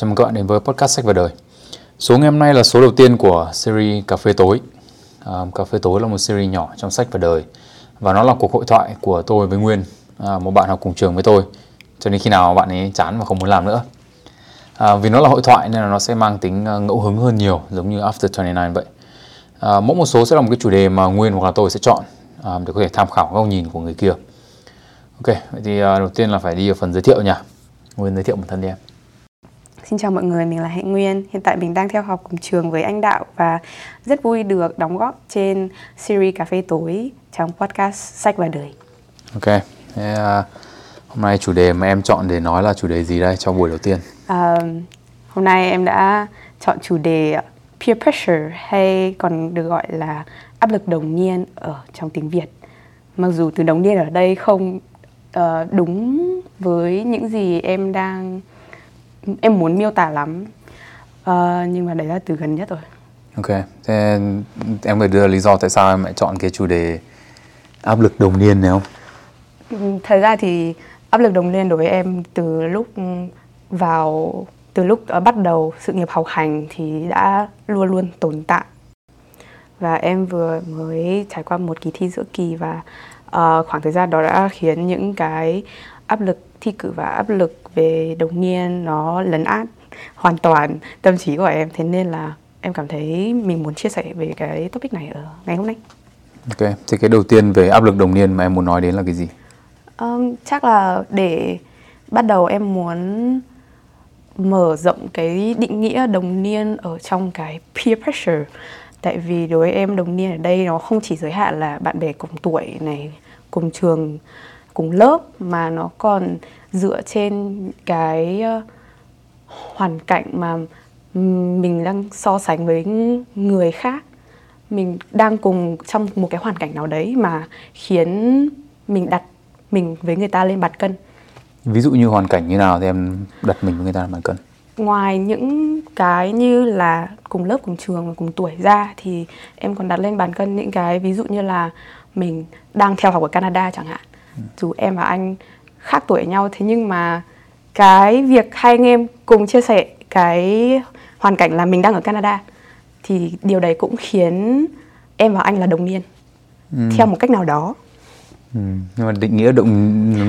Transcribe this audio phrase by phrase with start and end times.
[0.00, 1.28] Chào mừng các bạn đến với podcast sách và đời.
[1.98, 4.60] Số ngày hôm nay là số đầu tiên của series cà phê tối.
[5.24, 7.44] À, cà phê tối là một series nhỏ trong sách và đời
[8.00, 9.84] và nó là cuộc hội thoại của tôi với Nguyên,
[10.18, 11.42] à, một bạn học cùng trường với tôi.
[11.98, 13.82] Cho nên khi nào bạn ấy chán và không muốn làm nữa.
[14.76, 17.16] À, vì nó là hội thoại nên là nó sẽ mang tính à, ngẫu hứng
[17.16, 18.84] hơn nhiều, giống như After 29 vậy.
[19.60, 21.70] À, mỗi một số sẽ là một cái chủ đề mà Nguyên hoặc là tôi
[21.70, 22.04] sẽ chọn
[22.42, 24.12] à, để có thể tham khảo góc nhìn của người kia.
[25.24, 27.42] Ok, vậy thì à, đầu tiên là phải đi vào phần giới thiệu nha.
[27.96, 28.76] Nguyên giới thiệu một thân đi em.
[29.90, 31.24] Xin chào mọi người, mình là Hạnh Nguyên.
[31.30, 33.58] Hiện tại mình đang theo học cùng trường với anh Đạo và
[34.04, 38.74] rất vui được đóng góp trên series Cà phê tối trong podcast Sách và Đời.
[39.34, 39.62] Ok,
[39.94, 40.44] thế à,
[41.08, 43.52] hôm nay chủ đề mà em chọn để nói là chủ đề gì đây cho
[43.52, 43.98] buổi đầu tiên?
[44.26, 44.56] À,
[45.28, 46.26] hôm nay em đã
[46.60, 47.40] chọn chủ đề
[47.86, 50.24] peer pressure hay còn được gọi là
[50.58, 52.52] áp lực đồng niên ở trong tiếng Việt.
[53.16, 54.78] Mặc dù từ đồng niên ở đây không
[55.38, 56.24] uh, đúng
[56.58, 58.40] với những gì em đang
[59.40, 60.44] em muốn miêu tả lắm.
[61.20, 61.34] Uh,
[61.68, 62.78] nhưng mà đấy là từ gần nhất rồi.
[63.36, 63.46] Ok
[63.84, 64.18] thế
[64.84, 66.98] em phải đưa lý do tại sao em lại chọn cái chủ đề
[67.82, 68.82] áp lực đồng niên này không?
[70.02, 70.74] Thật ra thì
[71.10, 72.86] áp lực đồng niên đối với em từ lúc
[73.70, 74.34] vào
[74.74, 78.64] từ lúc bắt đầu sự nghiệp học hành thì đã luôn luôn tồn tại.
[79.80, 82.82] Và em vừa mới trải qua một kỳ thi giữa kỳ và
[83.26, 85.62] uh, khoảng thời gian đó đã khiến những cái
[86.06, 89.66] áp lực thi cử và áp lực về đồng niên nó lấn át
[90.14, 90.78] hoàn toàn.
[91.02, 94.32] Tâm trí của em thế nên là em cảm thấy mình muốn chia sẻ về
[94.36, 95.76] cái topic này ở ngày hôm nay.
[96.48, 98.94] Ok thì cái đầu tiên về áp lực đồng niên mà em muốn nói đến
[98.94, 99.28] là cái gì?
[99.98, 101.58] Um, chắc là để
[102.10, 103.40] bắt đầu em muốn
[104.36, 108.44] mở rộng cái định nghĩa đồng niên ở trong cái peer pressure.
[109.02, 111.78] Tại vì đối với em đồng niên ở đây nó không chỉ giới hạn là
[111.78, 113.12] bạn bè cùng tuổi này
[113.50, 114.18] cùng trường
[114.78, 116.36] cùng lớp mà nó còn
[116.72, 118.62] dựa trên cái ờ,
[119.46, 120.56] hoàn cảnh mà
[121.60, 122.84] mình đang so sánh với
[123.34, 124.04] người khác.
[124.70, 128.48] Mình đang cùng trong một cái hoàn cảnh nào đấy mà khiến
[128.88, 129.22] mình đặt
[129.70, 130.94] mình với người ta lên bàn cân.
[131.64, 134.12] Ví dụ như hoàn cảnh như nào thì em đặt mình với người ta lên
[134.12, 134.36] bàn cân?
[134.76, 139.74] Ngoài những cái như là cùng lớp cùng trường và cùng tuổi ra thì em
[139.74, 141.70] còn đặt lên bàn cân những cái ví dụ như là
[142.14, 142.44] mình
[142.74, 144.00] đang theo học ở Canada chẳng hạn
[144.60, 145.36] dù em và anh
[145.78, 147.22] khác tuổi nhau thế nhưng mà
[147.74, 150.72] cái việc hai anh em cùng chia sẻ cái
[151.18, 152.40] hoàn cảnh là mình đang ở Canada
[153.02, 154.66] thì điều đấy cũng khiến
[155.16, 156.00] em và anh là đồng niên
[156.72, 156.78] ừ.
[156.96, 157.74] theo một cách nào đó
[158.54, 158.60] ừ.
[158.96, 159.70] nhưng mà định nghĩa đồng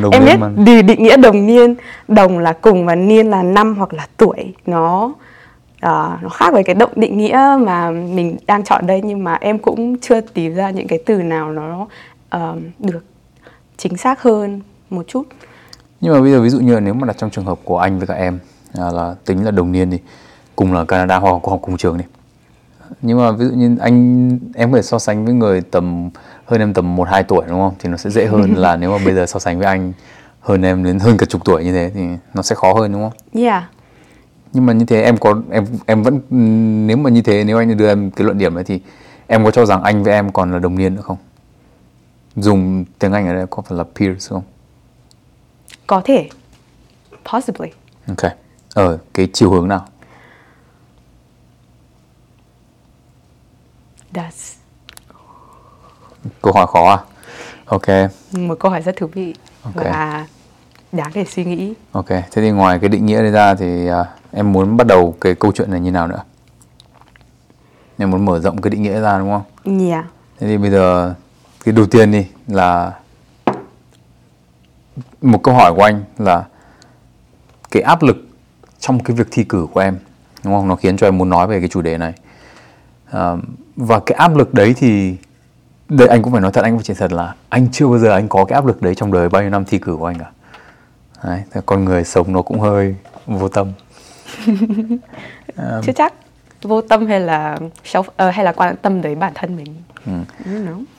[0.01, 0.49] đồng em niên biết mà.
[0.65, 1.75] vì định nghĩa đồng niên
[2.07, 6.63] đồng là cùng và niên là năm hoặc là tuổi nó uh, nó khác với
[6.63, 10.55] cái động định nghĩa mà mình đang chọn đây nhưng mà em cũng chưa tìm
[10.55, 11.87] ra những cái từ nào nó
[12.35, 13.03] uh, được
[13.79, 15.23] chính xác hơn một chút
[16.01, 17.77] nhưng mà bây giờ ví dụ như là nếu mà đặt trong trường hợp của
[17.77, 18.39] anh với cả em
[18.73, 19.99] à, là tính là đồng niên thì
[20.55, 22.03] cùng là Canada hoặc học cùng trường đi
[23.01, 26.09] nhưng mà ví dụ như anh em có thể so sánh với người tầm
[26.45, 28.91] hơn em tầm một hai tuổi đúng không thì nó sẽ dễ hơn là nếu
[28.91, 29.93] mà bây giờ so sánh với anh
[30.41, 32.01] hơn em đến hơn cả chục tuổi như thế thì
[32.33, 33.43] nó sẽ khó hơn đúng không?
[33.43, 33.63] Yeah.
[34.53, 36.19] Nhưng mà như thế em có em em vẫn
[36.87, 38.81] nếu mà như thế nếu anh đưa em cái luận điểm ấy thì
[39.27, 41.17] em có cho rằng anh với em còn là đồng niên nữa không?
[42.41, 44.43] Dùng tiếng Anh ở đây có phải là peers không?
[45.87, 46.29] Có thể.
[47.31, 47.69] Possibly.
[48.07, 48.31] Ok.
[48.73, 49.85] Ở cái chiều hướng nào?
[54.15, 54.55] Does.
[56.41, 56.97] Câu hỏi khó à?
[57.65, 58.11] Ok.
[58.31, 59.85] Một câu hỏi rất thú vị okay.
[59.85, 60.27] và
[60.91, 61.73] đáng để suy nghĩ.
[61.91, 62.07] Ok.
[62.07, 65.35] Thế thì ngoài cái định nghĩa này ra thì uh, em muốn bắt đầu cái
[65.35, 66.23] câu chuyện này như nào nữa?
[67.97, 69.79] Em muốn mở rộng cái định nghĩa ra đúng không?
[69.79, 70.05] Yeah.
[70.39, 71.15] Thế thì bây giờ
[71.63, 72.93] cái đầu tiên đi là
[75.21, 76.45] một câu hỏi của anh là
[77.71, 78.17] cái áp lực
[78.79, 79.99] trong cái việc thi cử của em
[80.43, 80.67] đúng không?
[80.67, 82.13] Nó khiến cho em muốn nói về cái chủ đề này.
[83.11, 83.35] À,
[83.75, 85.15] và cái áp lực đấy thì
[85.89, 88.11] đây anh cũng phải nói thật anh phải chia thật là anh chưa bao giờ
[88.11, 90.19] anh có cái áp lực đấy trong đời bao nhiêu năm thi cử của anh
[90.19, 90.31] cả.
[91.23, 92.95] Đấy, con người sống nó cũng hơi
[93.25, 93.71] vô tâm.
[95.55, 96.13] À, chưa chắc
[96.61, 99.75] vô tâm hay là self uh, ờ, hay là quan tâm đến bản thân mình?
[100.05, 100.11] Ừ.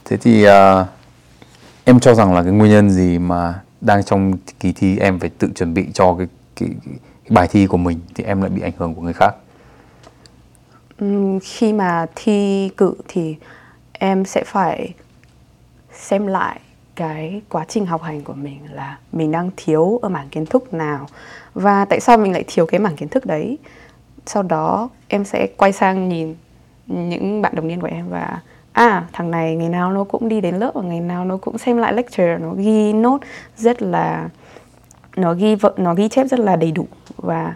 [0.04, 0.86] thế thì uh,
[1.84, 5.30] em cho rằng là cái nguyên nhân gì mà đang trong kỳ thi em phải
[5.38, 6.26] tự chuẩn bị cho cái,
[6.56, 6.94] cái, cái,
[7.28, 9.34] bài thi của mình thì em lại bị ảnh hưởng của người khác?
[11.00, 13.36] Um, khi mà thi cử thì
[13.92, 14.94] em sẽ phải
[15.92, 16.60] xem lại
[16.96, 20.74] cái quá trình học hành của mình là mình đang thiếu ở mảng kiến thức
[20.74, 21.06] nào
[21.54, 23.58] và tại sao mình lại thiếu cái mảng kiến thức đấy.
[24.26, 26.34] Sau đó em sẽ quay sang nhìn
[26.86, 28.40] những bạn đồng niên của em và
[28.72, 31.58] à thằng này ngày nào nó cũng đi đến lớp và ngày nào nó cũng
[31.58, 33.18] xem lại lecture, nó ghi nốt
[33.56, 34.28] rất là,
[35.16, 36.86] nó ghi nó ghi chép rất là đầy đủ
[37.16, 37.54] và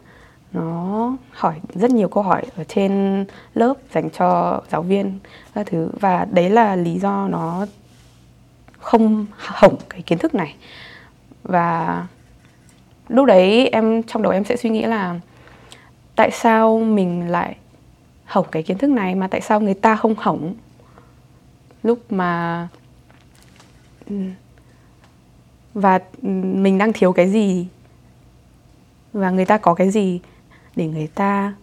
[0.53, 3.25] nó hỏi rất nhiều câu hỏi ở trên
[3.55, 5.19] lớp dành cho giáo viên
[5.55, 5.89] các thứ.
[6.01, 7.67] Và đấy là lý do nó
[8.79, 10.55] không hỏng cái kiến thức này.
[11.43, 12.07] Và
[13.09, 15.21] lúc đấy em, trong đầu em sẽ suy nghĩ là
[16.17, 17.57] tại sao mình lại
[18.25, 20.55] hỏng cái kiến thức này mà tại sao người ta không hỏng?
[21.85, 22.69] Lúc mà,
[25.75, 27.67] và mình đang thiếu cái gì,
[29.13, 30.21] và người ta có cái gì
[30.77, 31.55] để người ta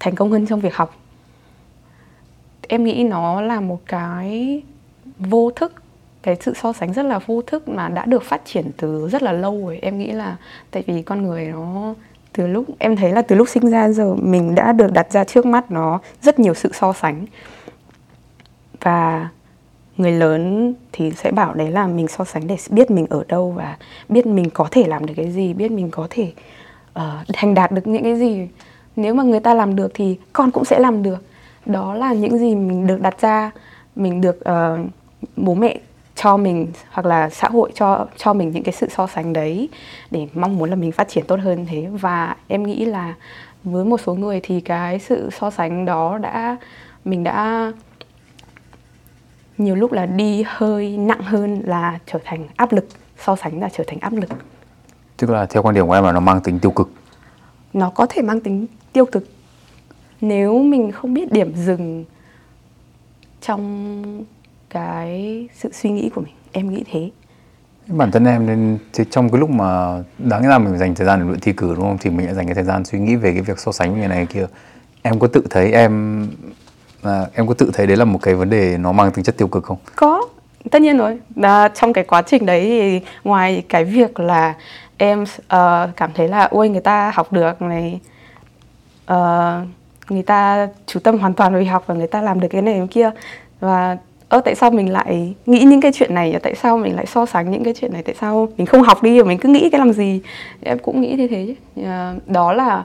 [0.00, 0.96] thành công hơn trong việc học.
[2.68, 4.62] Em nghĩ nó là một cái
[5.18, 5.72] vô thức,
[6.22, 9.22] cái sự so sánh rất là vô thức mà đã được phát triển từ rất
[9.22, 9.78] là lâu rồi.
[9.82, 10.36] Em nghĩ là
[10.70, 11.94] tại vì con người nó
[12.32, 15.24] từ lúc, em thấy là từ lúc sinh ra giờ mình đã được đặt ra
[15.24, 17.26] trước mắt nó rất nhiều sự so sánh
[18.80, 19.28] và
[19.96, 23.50] người lớn thì sẽ bảo đấy là mình so sánh để biết mình ở đâu
[23.50, 23.76] và
[24.08, 26.32] biết mình có thể làm được cái gì biết mình có thể
[26.98, 28.48] uh, thành đạt được những cái gì.
[28.96, 31.24] Nếu mà người ta làm được thì con cũng sẽ làm được.
[31.66, 33.50] Đó là những gì mình được đặt ra
[33.96, 34.86] mình được uh,
[35.36, 35.78] bố mẹ
[36.14, 39.68] cho mình hoặc là xã hội cho cho mình những cái sự so sánh đấy
[40.10, 41.88] để mong muốn là mình phát triển tốt hơn thế.
[42.00, 43.14] Và em nghĩ là
[43.64, 46.56] với một số người thì cái sự so sánh đó đã
[47.04, 47.72] mình đã
[49.60, 52.86] nhiều lúc là đi hơi nặng hơn là trở thành áp lực
[53.18, 54.30] so sánh là trở thành áp lực.
[55.16, 56.90] Tức là theo quan điểm của em là nó mang tính tiêu cực.
[57.72, 59.28] Nó có thể mang tính tiêu cực.
[60.20, 62.04] Nếu mình không biết điểm dừng
[63.40, 64.24] trong
[64.70, 67.10] cái sự suy nghĩ của mình em nghĩ thế.
[67.86, 71.20] Bản thân em nên thì trong cái lúc mà đáng ra mình dành thời gian
[71.20, 71.98] để luyện thi cử đúng không?
[72.00, 74.08] Thì mình lại dành cái thời gian suy nghĩ về cái việc so sánh người
[74.08, 74.46] này kia.
[75.02, 76.26] Em có tự thấy em
[77.02, 79.36] à, em có tự thấy đấy là một cái vấn đề nó mang tính chất
[79.36, 79.78] tiêu cực không?
[79.96, 80.28] Có
[80.70, 81.18] tất nhiên rồi.
[81.42, 84.54] À, trong cái quá trình đấy thì ngoài cái việc là
[84.96, 88.00] em uh, cảm thấy là ôi người ta học được này
[89.12, 89.16] uh,
[90.10, 92.74] người ta chú tâm hoàn toàn về học và người ta làm được cái này
[92.74, 93.10] cái kia.
[93.60, 93.96] Và
[94.28, 96.38] ơ tại sao mình lại nghĩ những cái chuyện này?
[96.42, 98.02] Tại sao mình lại so sánh những cái chuyện này?
[98.02, 100.20] Tại sao mình không học đi mình cứ nghĩ cái làm gì?
[100.62, 101.82] Em cũng nghĩ như thế chứ.
[101.84, 102.84] Ờ, đó là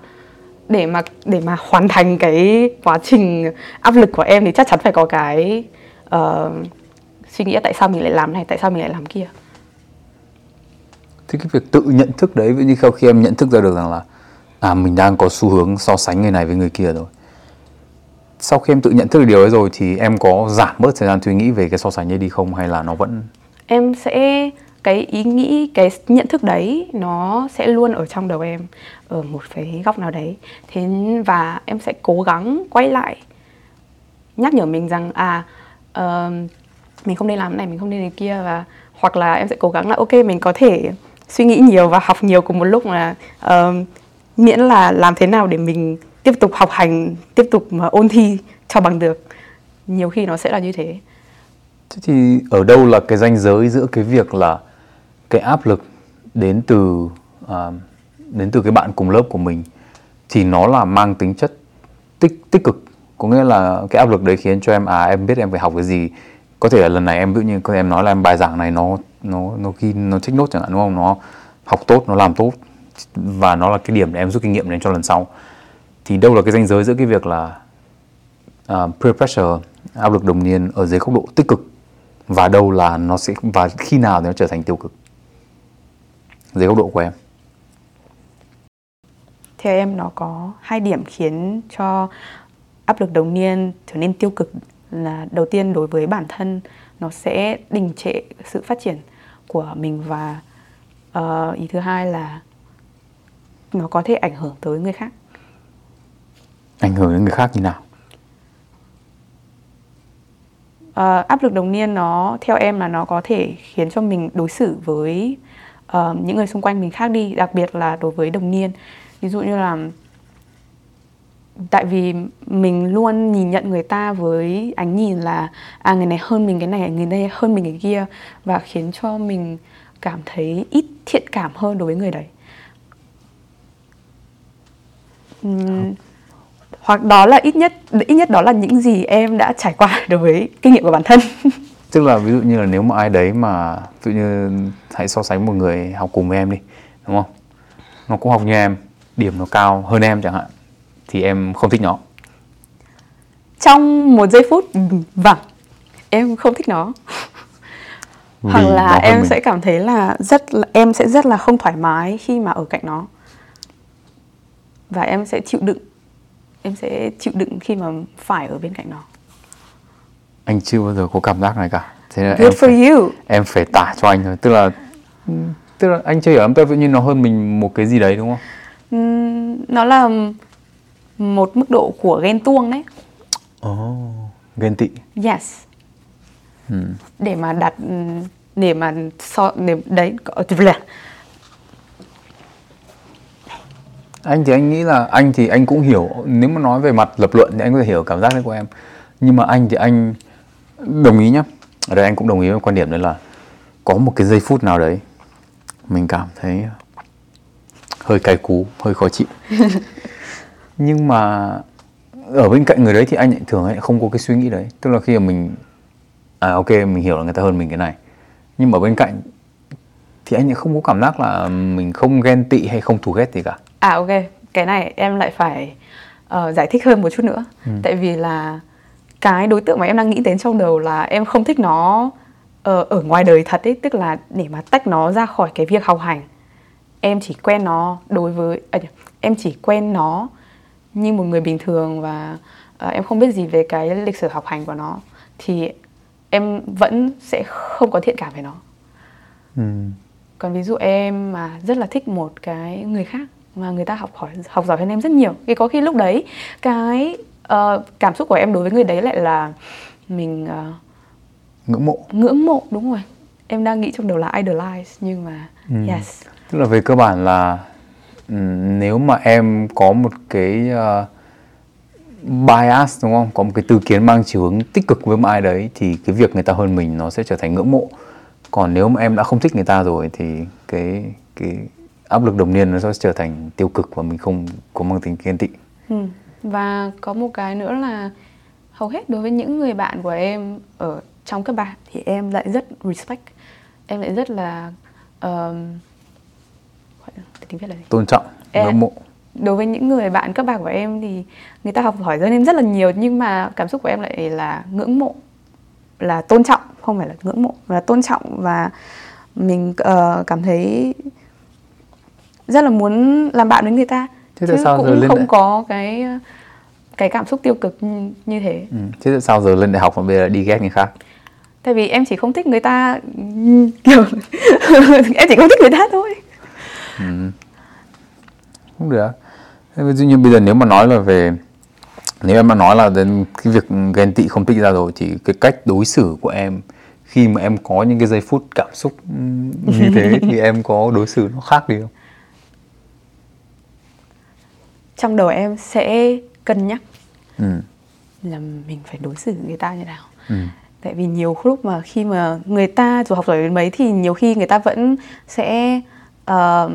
[0.69, 3.51] để mà để mà hoàn thành cái quá trình
[3.81, 5.63] áp lực của em thì chắc chắn phải có cái
[6.15, 6.51] uh,
[7.29, 9.27] suy nghĩ tại sao mình lại làm này tại sao mình lại làm kia.
[11.27, 13.75] Thế cái việc tự nhận thức đấy như sau khi em nhận thức ra được
[13.75, 14.01] rằng là
[14.59, 17.05] à mình đang có xu hướng so sánh người này với người kia rồi.
[18.39, 20.95] Sau khi em tự nhận thức được điều ấy rồi thì em có giảm bớt
[20.95, 23.23] thời gian suy nghĩ về cái so sánh ấy đi không hay là nó vẫn
[23.67, 24.49] em sẽ
[24.85, 28.61] cái ý nghĩ cái nhận thức đấy nó sẽ luôn ở trong đầu em
[29.07, 30.35] ở một cái góc nào đấy.
[30.67, 30.87] Thế
[31.25, 33.17] và em sẽ cố gắng quay lại
[34.37, 35.43] nhắc nhở mình rằng à
[35.99, 36.03] uh,
[37.05, 39.47] mình không nên làm cái này mình không nên cái kia và hoặc là em
[39.47, 40.91] sẽ cố gắng là ok mình có thể
[41.29, 43.15] suy nghĩ nhiều và học nhiều cùng một lúc là
[43.45, 43.75] uh,
[44.37, 48.07] miễn là làm thế nào để mình tiếp tục học hành tiếp tục mà ôn
[48.09, 48.37] thi
[48.67, 49.25] cho bằng được.
[49.87, 50.95] Nhiều khi nó sẽ là như thế.
[51.89, 54.59] Thế thì ở đâu là cái ranh giới giữa cái việc là
[55.29, 55.83] cái áp lực
[56.33, 57.09] đến từ
[57.45, 57.51] uh,
[58.17, 59.63] đến từ cái bạn cùng lớp của mình
[60.29, 61.53] thì nó là mang tính chất
[62.19, 62.83] tích tích cực.
[63.17, 65.59] Có nghĩa là cái áp lực đấy khiến cho em à em biết em phải
[65.59, 66.09] học cái gì.
[66.59, 68.57] Có thể là lần này em ví dụ như em nói là em bài giảng
[68.57, 70.95] này nó nó nó ghi nó trích nốt chẳng hạn đúng không?
[70.95, 71.15] Nó
[71.65, 72.51] học tốt nó làm tốt
[73.15, 75.27] và nó là cái điểm để em rút kinh nghiệm đến cho lần sau.
[76.05, 77.57] Thì đâu là cái ranh giới giữa cái việc là
[78.73, 81.65] uh, peer pressure áp lực đồng niên ở dưới góc độ tích cực
[82.27, 84.91] và đâu là nó sẽ và khi nào thì nó trở thành tiêu cực?
[86.55, 87.13] Dưới góc độ của em.
[89.57, 92.09] Theo em nó có hai điểm khiến cho
[92.85, 94.51] áp lực đồng niên trở nên tiêu cực
[94.91, 96.61] là đầu tiên đối với bản thân
[96.99, 98.99] nó sẽ đình trệ sự phát triển
[99.47, 100.41] của mình và
[101.19, 102.41] uh, ý thứ hai là
[103.73, 105.11] nó có thể ảnh hưởng tới người khác.
[106.79, 107.81] Ảnh hưởng đến người khác như nào?
[110.89, 114.29] Uh, áp lực đồng niên nó theo em là nó có thể khiến cho mình
[114.33, 115.37] đối xử với
[115.97, 118.71] uh, những người xung quanh mình khác đi đặc biệt là đối với đồng niên.
[119.21, 119.77] Ví dụ như là
[121.69, 122.13] tại vì
[122.45, 125.49] mình luôn nhìn nhận người ta với ánh nhìn là
[125.79, 128.05] à người này hơn mình cái này người này hơn mình cái kia
[128.45, 129.57] và khiến cho mình
[130.01, 132.25] cảm thấy ít thiện cảm hơn đối với người đấy.
[135.47, 135.93] Uhm,
[136.79, 137.73] hoặc đó là ít nhất
[138.07, 140.91] ít nhất đó là những gì em đã trải qua đối với kinh nghiệm của
[140.91, 141.19] bản thân
[141.95, 144.51] tức là ví dụ như là nếu mà ai đấy mà dụ như
[144.93, 146.57] hãy so sánh một người học cùng với em đi
[147.07, 147.31] đúng không?
[148.07, 148.77] Nó cũng học như em
[149.17, 150.45] điểm nó cao hơn em chẳng hạn
[151.07, 151.97] thì em không thích nó.
[153.59, 154.65] Trong một giây phút
[155.15, 155.37] vâng
[156.09, 156.93] em không thích nó.
[158.41, 159.29] Vì hoặc là em mình.
[159.29, 162.51] sẽ cảm thấy là rất là, em sẽ rất là không thoải mái khi mà
[162.51, 163.05] ở cạnh nó.
[164.89, 165.79] Và em sẽ chịu đựng
[166.61, 167.87] em sẽ chịu đựng khi mà
[168.17, 169.03] phải ở bên cạnh nó
[170.45, 171.93] anh chưa bao giờ có cảm giác này cả.
[172.09, 173.09] Thế là good em for phải, you.
[173.27, 174.37] em phải tả cho anh thôi.
[174.41, 174.71] Tức là
[175.77, 178.29] tức là anh chưa hiểu vẫn như nó hơn mình một cái gì đấy đúng
[178.29, 179.65] không?
[179.67, 180.09] Nó là
[181.17, 182.83] một mức độ của ghen tuông đấy.
[183.59, 183.95] Ồ
[184.57, 184.89] ghen tị.
[185.23, 185.57] Yes.
[186.69, 186.75] Ừ.
[187.19, 187.73] để mà đặt
[188.55, 190.15] để mà so để đấy
[194.23, 196.09] anh thì anh nghĩ là anh thì anh cũng hiểu.
[196.25, 198.43] Nếu mà nói về mặt lập luận thì anh có thể hiểu cảm giác đấy
[198.43, 198.65] của em.
[199.19, 200.13] Nhưng mà anh thì anh
[200.77, 201.43] đồng ý nhá.
[201.87, 203.15] Ở đây anh cũng đồng ý với quan điểm đấy là
[203.83, 204.99] có một cái giây phút nào đấy
[205.87, 206.65] mình cảm thấy
[208.03, 209.27] hơi cay cú hơi khó chịu.
[210.77, 211.51] Nhưng mà
[212.33, 214.49] ở bên cạnh người đấy thì anh lại thường lại không có cái suy nghĩ
[214.49, 214.67] đấy.
[214.81, 215.55] Tức là khi mà mình
[216.39, 217.93] à ok mình hiểu là người ta hơn mình cái này.
[218.57, 219.21] Nhưng mà bên cạnh
[220.25, 223.11] thì anh lại không có cảm giác là mình không ghen tị hay không thù
[223.11, 223.57] ghét gì cả.
[223.79, 224.07] À ok,
[224.53, 225.75] cái này em lại phải
[226.27, 227.45] ờ, giải thích hơn một chút nữa.
[227.65, 227.71] Ừ.
[227.83, 228.59] Tại vì là
[229.25, 232.11] cái đối tượng mà em đang nghĩ đến trong đầu là em không thích nó
[232.63, 235.65] ờ, ở ngoài đời thật ấy, tức là để mà tách nó ra khỏi cái
[235.65, 236.21] việc học hành.
[237.01, 238.79] Em chỉ quen nó đối với à,
[239.21, 240.27] em chỉ quen nó
[240.93, 242.37] như một người bình thường và
[242.77, 244.99] ờ, em không biết gì về cái lịch sử học hành của nó
[245.37, 245.69] thì
[246.29, 248.53] em vẫn sẽ không có thiện cảm với nó.
[249.57, 249.63] ừ.
[250.37, 253.95] còn ví dụ em mà rất là thích một cái người khác mà người ta
[253.95, 256.25] học hỏi học giỏi hơn em rất nhiều thì có khi lúc đấy
[256.61, 257.17] cái
[257.47, 259.53] ờ, cảm xúc của em đối với người đấy lại là
[260.09, 260.73] mình ờ,
[261.67, 261.97] ngưỡng mộ.
[262.11, 263.01] ngưỡng mộ đúng rồi.
[263.47, 265.75] Em đang nghĩ trong đầu là idolize nhưng mà Ừ.
[265.87, 266.21] yes.
[266.51, 267.59] Tức là về cơ bản là
[268.29, 271.05] ừm, nếu mà em có một cái ờ,
[272.23, 273.29] bias đúng không?
[273.33, 275.97] Có một cái tư kiến mang chiều hướng tích cực với một ai đấy thì
[276.05, 277.89] cái việc người ta hơn mình nó sẽ trở thành ngưỡng mộ.
[278.51, 280.25] Còn nếu mà em đã không thích người ta rồi thì
[280.67, 281.57] cái cái
[282.09, 285.01] áp lực đồng niên nó sẽ trở thành tiêu cực và mình không có mang
[285.01, 285.47] tính ghen tị.
[285.89, 285.95] Ừ.
[286.49, 288.09] và có một cái nữa là
[288.71, 292.31] hầu hết đối với những người bạn của em ở trong các bạn thì em
[292.31, 293.21] lại rất respect.
[293.87, 294.71] Em lại rất là
[295.21, 295.67] um,
[297.47, 297.81] tiếng việt là gì?
[297.89, 298.91] Tôn trọng Em- ngưỡng mộ.
[299.33, 301.23] Đối với những người bạn các bạn của em thì
[301.63, 304.01] người ta học hỏi hơn em rất là nhiều nhưng mà cảm xúc của em
[304.01, 305.15] lại là ngưỡng mộ
[305.99, 308.41] là tôn trọng không phải là ngưỡng mộ mà là tôn trọng.
[308.41, 308.69] Và
[309.35, 310.93] mình ờ, cảm thấy
[312.47, 315.17] rất là muốn làm bạn với người ta Thế tại chứ sao giờ lên không
[315.17, 316.05] đại- có cái
[316.97, 317.77] cái cảm xúc tiêu cực
[318.25, 318.65] như, thế.
[318.71, 318.77] Ừ.
[319.01, 320.91] thế tại sao giờ lên đại học mà bây giờ đi ghét người khác?
[321.63, 322.99] Tại vì em chỉ không thích người ta
[323.83, 324.05] kiểu
[325.15, 326.15] em chỉ không thích người ta thôi.
[328.79, 329.09] Không được.
[329.75, 331.31] Ví dụ như bây giờ nếu mà nói là về
[332.23, 333.63] nếu em mà nói là đến cái việc
[333.95, 336.61] ghen tị không thích ra rồi thì cái cách đối xử của em
[337.05, 340.63] khi mà em có những cái giây phút cảm xúc ừm, như thế thì em
[340.63, 341.89] có đối xử nó khác đi không
[344.95, 346.81] trong đầu em sẽ cân nhắc
[347.37, 347.45] ừ.
[348.23, 350.03] là mình phải đối xử người ta như nào.
[350.29, 350.35] Ừ.
[350.81, 353.91] tại vì nhiều lúc mà khi mà người ta dù học giỏi đến mấy thì
[353.91, 354.95] nhiều khi người ta vẫn
[355.27, 355.81] sẽ
[356.25, 356.69] ờ,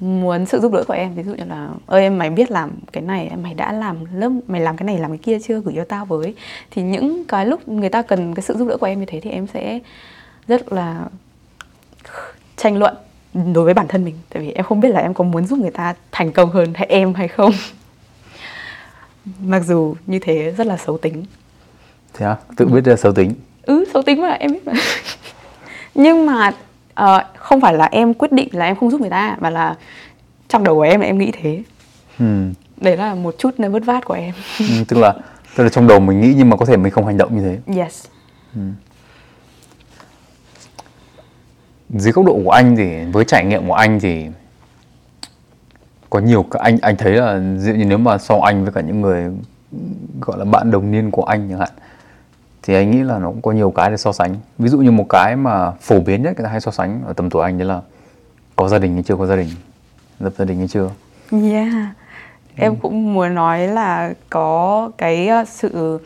[0.00, 1.14] muốn sự giúp đỡ của em.
[1.14, 3.96] Ví dụ như là ơi em mày biết làm cái này em mày đã làm
[4.14, 5.60] lớp mày làm cái này làm cái kia chưa?
[5.60, 6.34] Gửi cho tao với.
[6.70, 9.20] Thì những cái lúc người ta cần cái sự giúp đỡ của em như thế
[9.20, 9.80] thì em sẽ
[10.48, 11.04] rất là
[12.56, 12.96] tranh luận
[13.54, 14.14] đối với bản thân mình.
[14.32, 16.72] Tại vì em không biết là em có muốn giúp người ta thành công hơn
[16.74, 17.52] hay em hay không.
[19.40, 21.24] Mặc dù như thế rất là xấu tính.
[22.14, 22.36] Thế à?
[22.56, 23.34] tự biết là xấu tính.
[23.62, 24.72] Ừ xấu tính mà em biết mà.
[25.94, 26.52] Nhưng mà
[26.94, 29.74] ờ, không phải là em quyết định là em không giúp người ta mà là
[30.48, 31.62] trong đầu của em là em nghĩ thế.
[32.18, 32.24] Ừ.
[32.76, 34.34] đấy là một chút nơi vất vát của em.
[34.58, 35.14] Ừ, tức là
[35.56, 37.42] tức là trong đầu mình nghĩ nhưng mà có thể mình không hành động như
[37.42, 37.58] thế.
[37.82, 38.06] Yes
[41.90, 44.26] dưới góc độ của anh thì với trải nghiệm của anh thì
[46.10, 49.00] có nhiều anh anh thấy là dụ như nếu mà so anh với cả những
[49.00, 49.24] người
[50.20, 51.70] gọi là bạn đồng niên của anh chẳng hạn
[52.66, 54.34] thì anh nghĩ là nó cũng có nhiều cái để so sánh.
[54.58, 57.12] Ví dụ như một cái mà phổ biến nhất người ta hay so sánh ở
[57.12, 57.80] tầm tuổi anh đấy là
[58.56, 59.16] có gia đình hay chưa?
[59.16, 59.48] Có gia đình?
[60.20, 60.90] Lập gia đình hay chưa?
[61.30, 61.74] Yeah.
[62.56, 65.98] Em cũng muốn nói là có cái ờ, sự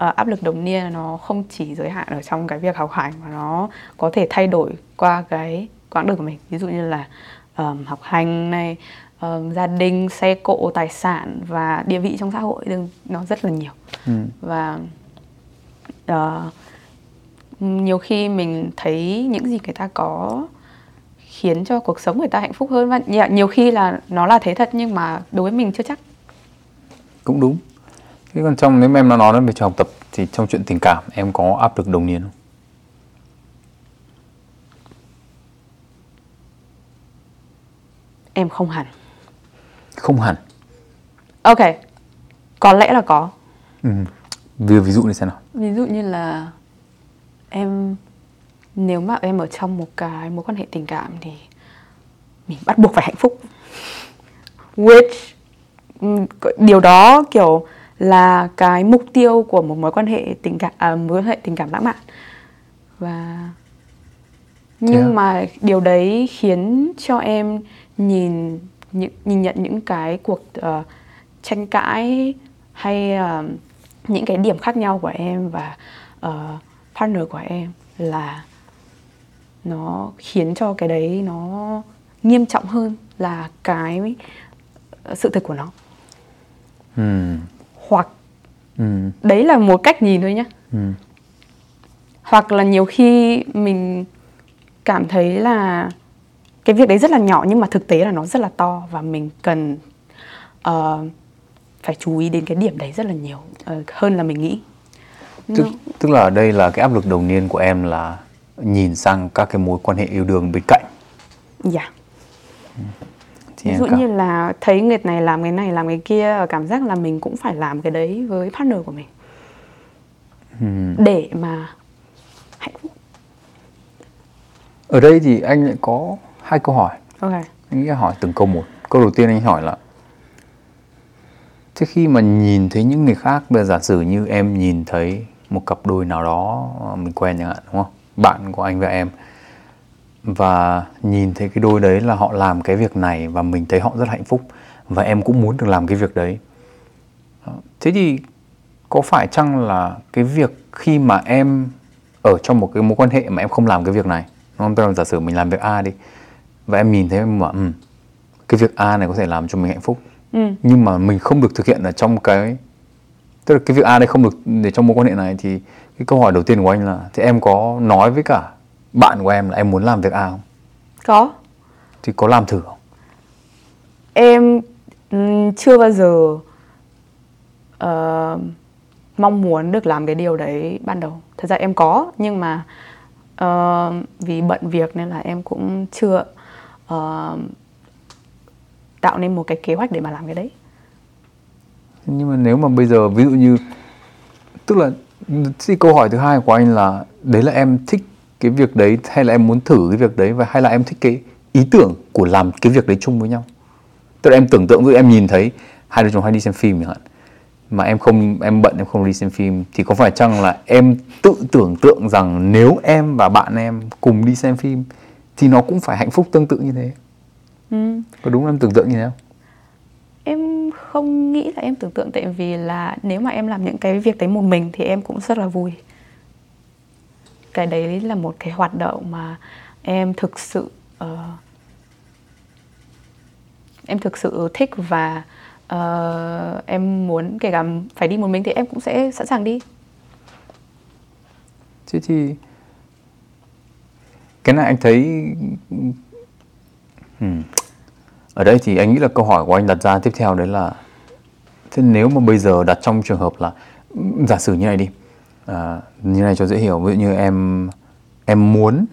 [0.00, 2.90] ờ, áp lực đồng niên nó không chỉ giới hạn ở trong cái việc học
[2.92, 6.38] hành mà nó có thể thay đổi qua cái quãng đường của mình.
[6.50, 7.06] Ví dụ như là
[7.54, 8.76] ờm, học hành này
[9.18, 12.64] ờm, gia đình xe cộ tài sản và địa vị trong xã hội
[13.04, 13.72] nó rất là nhiều.
[14.06, 14.12] Ừ.
[14.40, 14.78] và
[16.06, 16.50] ờ,
[17.60, 20.46] nhiều khi mình thấy những gì người ta có
[21.18, 22.88] khiến cho cuộc sống người ta hạnh phúc hơn.
[22.88, 25.98] Và nhiều khi là nó là thế thật nhưng mà đối với mình chưa chắc.
[27.24, 27.56] Cũng đúng
[28.32, 30.64] thế còn trong nếu mà em nó nói về chuyện học tập thì trong chuyện
[30.64, 32.30] tình cảm em có áp lực đồng niên không?
[38.32, 38.86] Em không hẳn.
[39.96, 40.36] Không hẳn.
[41.42, 41.58] Ok.
[42.60, 43.30] Có lẽ là có.
[43.82, 43.90] Ừ.
[44.58, 45.38] ví, ví dụ như thế nào?
[45.54, 46.50] Ví dụ như là
[47.48, 47.96] em
[48.74, 51.30] nếu mà em ở trong một cái mối quan hệ tình cảm thì
[52.48, 53.40] mình bắt buộc phải hạnh phúc.
[54.76, 55.12] Which
[56.58, 57.66] điều đó kiểu
[58.00, 61.36] là cái mục tiêu của một mối quan hệ tình cảm à, mối quan hệ
[61.42, 61.96] tình cảm lãng mạn
[62.98, 63.50] và
[64.80, 65.12] nhưng yeah.
[65.12, 67.60] mà điều đấy khiến cho em
[67.96, 68.58] nhìn
[68.92, 70.86] những nhìn nhận những cái cuộc uh,
[71.42, 72.34] tranh cãi
[72.72, 73.44] hay uh,
[74.08, 75.76] những cái điểm khác nhau của em và
[76.26, 76.32] uh,
[76.94, 78.44] partner của em là
[79.64, 81.82] nó khiến cho cái đấy nó
[82.22, 84.14] nghiêm trọng hơn là cái
[85.14, 85.70] sự thực của nó
[86.96, 87.36] ừ.
[87.90, 88.08] Hoặc
[88.78, 89.10] ừ.
[89.22, 90.78] đấy là một cách nhìn thôi nhé ừ.
[92.22, 94.04] hoặc là nhiều khi mình
[94.84, 95.90] cảm thấy là
[96.64, 98.82] cái việc đấy rất là nhỏ nhưng mà thực tế là nó rất là to
[98.90, 99.78] và mình cần
[100.68, 101.00] uh,
[101.82, 103.38] phải chú ý đến cái điểm đấy rất là nhiều
[103.72, 104.60] uh, hơn là mình nghĩ
[105.56, 105.66] tức,
[105.98, 108.18] tức là ở đây là cái áp lực đầu tiên của em là
[108.56, 110.84] nhìn sang các cái mối quan hệ yêu đương bên cạnh
[111.64, 111.92] dạ yeah.
[113.64, 116.82] Ví dụ như là thấy người này làm cái này làm cái kia cảm giác
[116.82, 119.06] là mình cũng phải làm cái đấy với partner của mình.
[120.58, 120.94] Hmm.
[120.98, 121.68] để mà
[122.58, 122.92] hạnh phúc.
[124.88, 126.96] Ở đây thì anh lại có hai câu hỏi.
[127.20, 127.32] Ok.
[127.70, 128.64] Anh nghĩ hỏi từng câu một.
[128.88, 129.76] Câu đầu tiên anh hỏi là
[131.74, 134.84] thế khi mà nhìn thấy những người khác bây giờ giả sử như em nhìn
[134.84, 137.92] thấy một cặp đôi nào đó mình quen chẳng hạn đúng không?
[138.16, 139.10] Bạn của anh và em
[140.22, 143.80] và nhìn thấy cái đôi đấy là họ làm cái việc này và mình thấy
[143.80, 144.42] họ rất hạnh phúc
[144.88, 146.38] và em cũng muốn được làm cái việc đấy
[147.80, 148.18] thế thì
[148.88, 151.68] có phải chăng là cái việc khi mà em
[152.22, 154.24] ở trong một cái mối quan hệ mà em không làm cái việc này
[154.58, 154.74] đúng không?
[154.74, 155.92] Tức giả sử mình làm việc A đi
[156.66, 157.72] và em nhìn thấy em bảo um,
[158.48, 159.98] cái việc A này có thể làm cho mình hạnh phúc
[160.32, 160.40] ừ.
[160.62, 162.56] nhưng mà mình không được thực hiện ở trong cái
[163.44, 165.60] tức là cái việc A đây không được để trong mối quan hệ này thì
[165.98, 168.50] cái câu hỏi đầu tiên của anh là thì em có nói với cả
[168.92, 170.40] bạn của em là em muốn làm việc A không?
[171.06, 171.32] Có.
[172.02, 172.78] Thì có làm thử không?
[174.12, 174.60] Em
[175.56, 176.38] chưa bao giờ
[177.84, 178.40] uh,
[179.18, 181.20] mong muốn được làm cái điều đấy ban đầu.
[181.36, 182.64] Thật ra em có nhưng mà
[183.44, 186.24] uh, vì bận việc nên là em cũng chưa
[186.94, 187.38] uh,
[189.00, 190.50] tạo nên một cái kế hoạch để mà làm cái đấy.
[192.06, 193.56] Nhưng mà nếu mà bây giờ ví dụ như
[194.66, 194.90] tức là
[195.58, 198.02] thì câu hỏi thứ hai của anh là đấy là em thích
[198.40, 200.84] cái việc đấy hay là em muốn thử cái việc đấy và hay là em
[200.84, 201.20] thích cái
[201.52, 203.44] ý tưởng của làm cái việc đấy chung với nhau?
[204.22, 205.50] Tức là em tưởng tượng với em nhìn thấy
[205.88, 207.00] hai đứa chúng hay đi xem phim chẳng hạn
[207.70, 210.58] mà em không em bận em không đi xem phim thì có phải chăng là
[210.66, 214.84] em tự tưởng tượng rằng nếu em và bạn em cùng đi xem phim
[215.36, 216.92] thì nó cũng phải hạnh phúc tương tự như thế?
[217.70, 218.00] Ừ.
[218.22, 219.12] có đúng em tưởng tượng như thế không?
[220.24, 223.78] Em không nghĩ là em tưởng tượng tại vì là nếu mà em làm những
[223.78, 225.72] cái việc đấy một mình thì em cũng rất là vui
[227.54, 229.36] cái đấy là một cái hoạt động mà
[229.82, 230.70] em thực sự
[231.04, 231.08] uh,
[233.86, 235.22] em thực sự thích và
[235.74, 237.64] uh, em muốn kể cả
[237.96, 239.60] phải đi một mình thì em cũng sẽ sẵn sàng đi
[241.86, 242.34] thế thì
[244.44, 245.24] cái này anh thấy
[247.18, 247.42] hmm.
[248.34, 250.46] ở đây thì anh nghĩ là câu hỏi của anh đặt ra tiếp theo đấy
[250.46, 250.72] là
[251.70, 253.52] thế nếu mà bây giờ đặt trong trường hợp là
[254.28, 254.88] giả sử như này đi
[255.50, 256.80] à, như này cho dễ hiểu.
[256.80, 257.68] Ví dụ như em
[258.24, 258.86] em muốn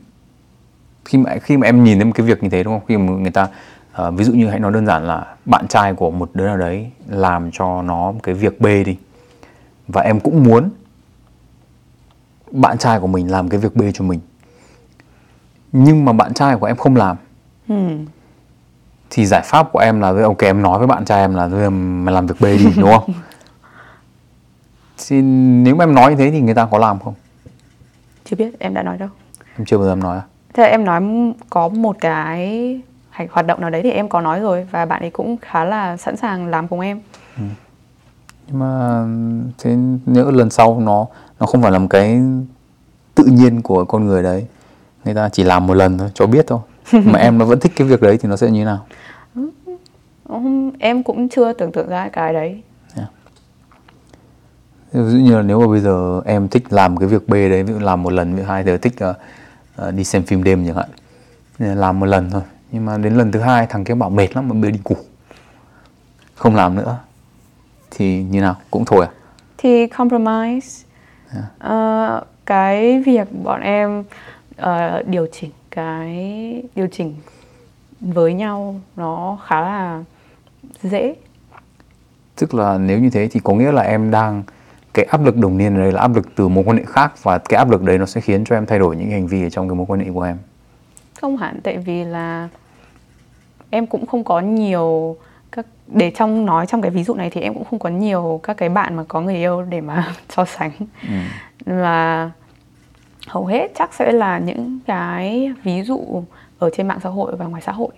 [1.06, 2.86] khi mà khi mà em nhìn thấy một cái việc như thế đúng không?
[2.88, 3.48] Khi mà người ta
[3.92, 6.58] à, ví dụ như hãy nói đơn giản là bạn trai của một đứa nào
[6.58, 8.98] đấy làm cho nó một cái việc B đi
[9.88, 10.70] và em cũng muốn
[12.52, 14.20] bạn trai của mình làm cái việc B cho mình.
[15.72, 17.18] Nhưng mà bạn trai của em không làm.
[17.68, 18.06] Hmm.
[19.10, 22.14] thì giải pháp của em là ok em nói với bạn trai em là mày
[22.14, 23.14] làm việc B đi đúng không
[24.98, 27.14] thì nếu mà em nói như thế thì người ta có làm không?
[28.26, 29.10] Chưa biết em đã nói đâu.
[29.58, 30.24] Em chưa bao giờ em nói à?
[30.54, 31.02] Thế em nói
[31.50, 32.82] có một cái
[33.30, 35.98] hoạt động nào đấy thì em có nói rồi và bạn ấy cũng khá là
[35.98, 37.00] sẵn sàng làm cùng em.
[37.38, 37.44] Ừ.
[38.48, 39.04] nhưng mà
[39.58, 41.08] thế nếu lần sau nó
[41.40, 42.22] nó không phải là một cái
[43.16, 44.46] tự nhiên của con người đấy.
[45.06, 46.60] Người ta chỉ làm một lần thôi cho biết thôi.
[46.92, 48.86] Mà em nó vẫn thích cái việc đấy thì nó sẽ như thế nào
[50.80, 52.62] em cũng chưa tưởng tượng ra cái đấy
[54.92, 57.64] ví dụ như là nếu mà bây giờ em thích làm cái việc B đấy
[57.64, 59.16] ví dụ làm một lần ví dụ hai đứa thích uh,
[59.88, 60.90] uh, đi xem phim đêm chẳng hạn.
[61.60, 62.42] Làm một lần thôi.
[62.72, 64.96] Nhưng mà đến lần thứ hai thằng kia bảo mệt lắm mà bây đi ngủ.
[66.36, 66.98] Không làm nữa.
[67.92, 68.56] Thì như nào?
[68.72, 69.12] Cũng thôi à?
[69.58, 70.86] Thì compromise.
[71.34, 71.46] Yeah.
[72.20, 74.04] uh, cái việc bọn em
[74.62, 77.16] uh, điều chỉnh cái điều chỉnh
[78.02, 80.04] với nhau nó khá là
[80.84, 81.16] dễ.
[82.36, 84.44] Tức là nếu như thế thì có nghĩa là em đang
[84.98, 87.24] cái áp lực đồng niên ở đây là áp lực từ mối quan hệ khác
[87.24, 89.44] và cái áp lực đấy nó sẽ khiến cho em thay đổi những hành vi
[89.44, 90.38] ở trong cái mối quan hệ của em.
[91.22, 92.50] Không hẳn tại vì là
[93.70, 95.18] em cũng không có nhiều
[95.52, 98.40] các để trong nói trong cái ví dụ này thì em cũng không có nhiều
[98.44, 100.72] các cái bạn mà có người yêu để mà so sánh.
[101.02, 101.16] Ừ.
[101.66, 102.32] và
[103.28, 106.24] hầu hết chắc sẽ là những cái ví dụ
[106.60, 107.92] ở trên mạng xã hội và ngoài xã hội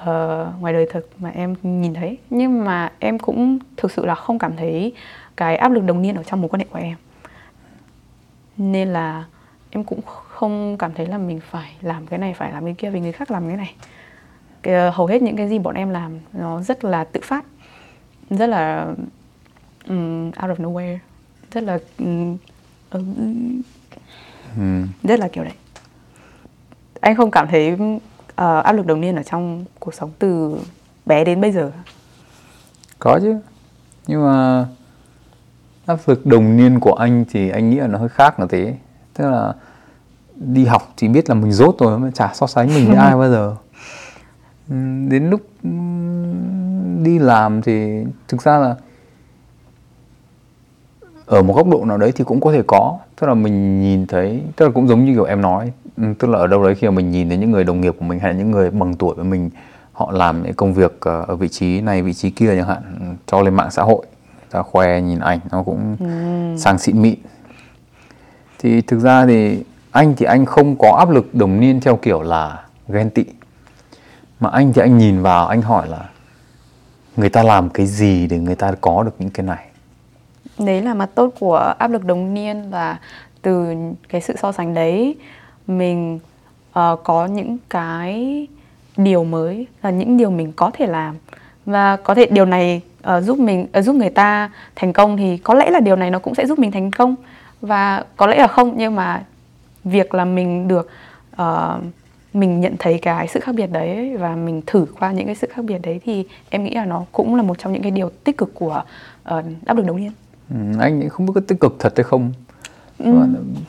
[0.00, 2.18] uh, ngoài đời thực mà em nhìn thấy.
[2.30, 4.92] Nhưng mà em cũng thực sự là không cảm thấy
[5.36, 6.96] cái áp lực đồng niên ở trong mối quan hệ của em.
[8.56, 9.24] Nên là
[9.70, 12.90] em cũng không cảm thấy là mình phải làm cái này phải làm cái kia
[12.90, 13.74] vì người khác làm cái này.
[14.62, 17.44] Cái, ờ, hầu hết những cái gì bọn em làm nó rất là tự phát
[18.30, 18.86] rất là
[19.88, 20.98] um, out of nowhere
[21.52, 22.36] rất là um,
[22.90, 23.62] um,
[25.02, 25.52] rất là kiểu đấy.
[27.00, 28.02] Anh không cảm thấy uh,
[28.64, 30.60] áp lực đồng niên ở trong cuộc sống từ
[31.06, 31.72] bé đến bây giờ.
[32.98, 33.38] Có chứ.
[34.06, 34.66] Nhưng mà
[35.86, 38.74] áp lực đồng niên của anh thì anh nghĩ là nó hơi khác là thế
[39.14, 39.52] tức là
[40.34, 43.16] đi học thì biết là mình rốt rồi mà chả so sánh mình với ai
[43.16, 43.56] bao giờ.
[45.08, 45.40] Đến lúc
[47.02, 48.74] đi làm thì thực ra là
[51.26, 52.98] ở một góc độ nào đấy thì cũng có thể có.
[53.20, 56.38] Tức là mình nhìn thấy tức là cũng giống như kiểu em nói tức là
[56.38, 58.32] ở đâu đấy khi mà mình nhìn thấy những người đồng nghiệp của mình hay
[58.32, 59.50] là những người bằng tuổi với mình
[59.92, 63.16] họ làm những công việc ờ, ở vị trí này vị trí kia chẳng hạn
[63.26, 64.06] cho lên mạng xã hội
[64.56, 66.06] ta khoe nhìn ảnh nó cũng ừ.
[66.58, 67.14] sang xịn mịn.
[68.58, 72.22] Thì thực ra thì anh thì anh không có áp lực đồng niên theo kiểu
[72.22, 73.24] là ghen tị.
[74.40, 76.10] Mà anh thì anh nhìn vào anh hỏi là
[77.16, 79.66] người ta làm cái gì để người ta có được những cái này?
[80.58, 82.98] Đấy là mặt tốt của áp lực đồng niên và
[83.42, 83.74] từ
[84.08, 85.16] cái sự so sánh đấy
[85.66, 86.18] mình
[86.78, 88.46] uh, có những cái
[88.96, 91.16] điều mới là những điều mình có thể làm.
[91.66, 92.82] Và có thể điều này
[93.16, 96.10] uh, giúp mình uh, giúp người ta thành công thì có lẽ là điều này
[96.10, 97.14] nó cũng sẽ giúp mình thành công.
[97.60, 99.22] Và có lẽ là không nhưng mà
[99.84, 100.90] việc là mình được
[101.42, 101.82] uh,
[102.32, 105.48] mình nhận thấy cái sự khác biệt đấy và mình thử qua những cái sự
[105.50, 108.10] khác biệt đấy thì em nghĩ là nó cũng là một trong những cái điều
[108.24, 108.82] tích cực của
[109.34, 110.10] uh, áp lực đồng niên.
[110.50, 112.32] Ừ, anh không biết có tích cực thật hay không
[112.98, 113.26] ừ.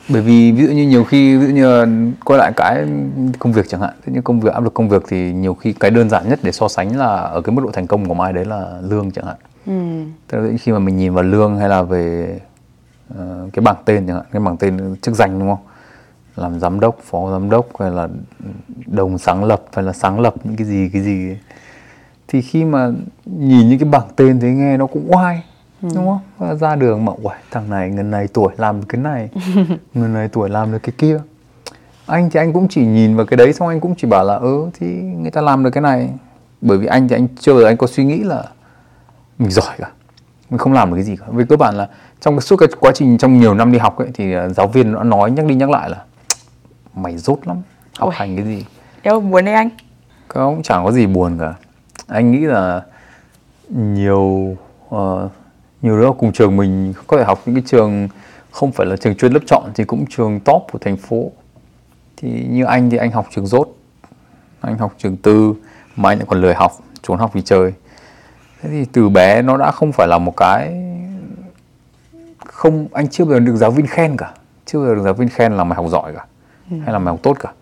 [0.08, 1.86] bởi vì ví dụ như nhiều khi ví dụ như
[2.24, 2.86] quay lại cái
[3.38, 5.72] công việc chẳng hạn thế như công việc áp lực công việc thì nhiều khi
[5.72, 8.14] cái đơn giản nhất để so sánh là ở cái mức độ thành công của
[8.14, 9.36] mai đấy là lương chẳng hạn
[9.66, 9.72] ừ.
[10.28, 12.38] tức là khi mà mình nhìn vào lương hay là về
[13.14, 13.18] uh,
[13.52, 15.64] cái bảng tên chẳng hạn cái bảng tên chức danh đúng không
[16.36, 18.08] làm giám đốc phó giám đốc hay là
[18.86, 21.38] đồng sáng lập hay là sáng lập những cái gì cái gì ấy.
[22.28, 22.90] thì khi mà
[23.24, 25.42] nhìn những cái bảng tên thế nghe nó cũng oai
[25.82, 25.88] ừ.
[25.94, 26.20] đúng không?
[26.38, 29.28] Và ra đường mà uầy thằng này người này tuổi làm cái này
[29.94, 31.20] người này tuổi làm được cái kia.
[32.06, 34.34] Anh thì anh cũng chỉ nhìn vào cái đấy xong anh cũng chỉ bảo là
[34.34, 36.10] ừ thì người ta làm được cái này.
[36.60, 38.44] Bởi vì anh thì anh chưa bao giờ anh có suy nghĩ là
[39.38, 39.90] mình giỏi cả
[40.50, 41.26] mình không làm được cái gì cả.
[41.32, 41.88] Vì cơ bản là
[42.20, 45.04] trong suốt cái quá trình trong nhiều năm đi học ấy thì giáo viên nó
[45.04, 46.04] nói nhắc đi nhắc lại là
[46.94, 47.56] mày rốt lắm
[47.98, 48.14] học Ôi.
[48.16, 48.64] hành cái gì?
[49.04, 49.68] Đâu buồn đấy anh.
[50.28, 51.54] Không chẳng có gì buồn cả.
[52.06, 52.82] Anh nghĩ là
[53.68, 54.56] nhiều
[54.94, 55.30] uh,
[55.82, 58.08] nhiều đứa cùng trường mình có thể học những cái trường
[58.50, 61.30] không phải là trường chuyên lớp chọn thì cũng trường top của thành phố.
[62.16, 63.68] Thì như anh thì anh học trường rốt
[64.60, 65.54] anh học trường tư
[65.96, 67.72] mà anh lại còn lười học trốn học vì chơi.
[68.62, 70.74] Thế thì từ bé nó đã không phải là một cái
[72.46, 74.32] không anh chưa bao giờ được giáo viên khen cả.
[74.66, 76.26] Chưa bao giờ được giáo viên khen là mày học giỏi cả
[76.70, 76.76] ừ.
[76.84, 77.52] hay là mày học tốt cả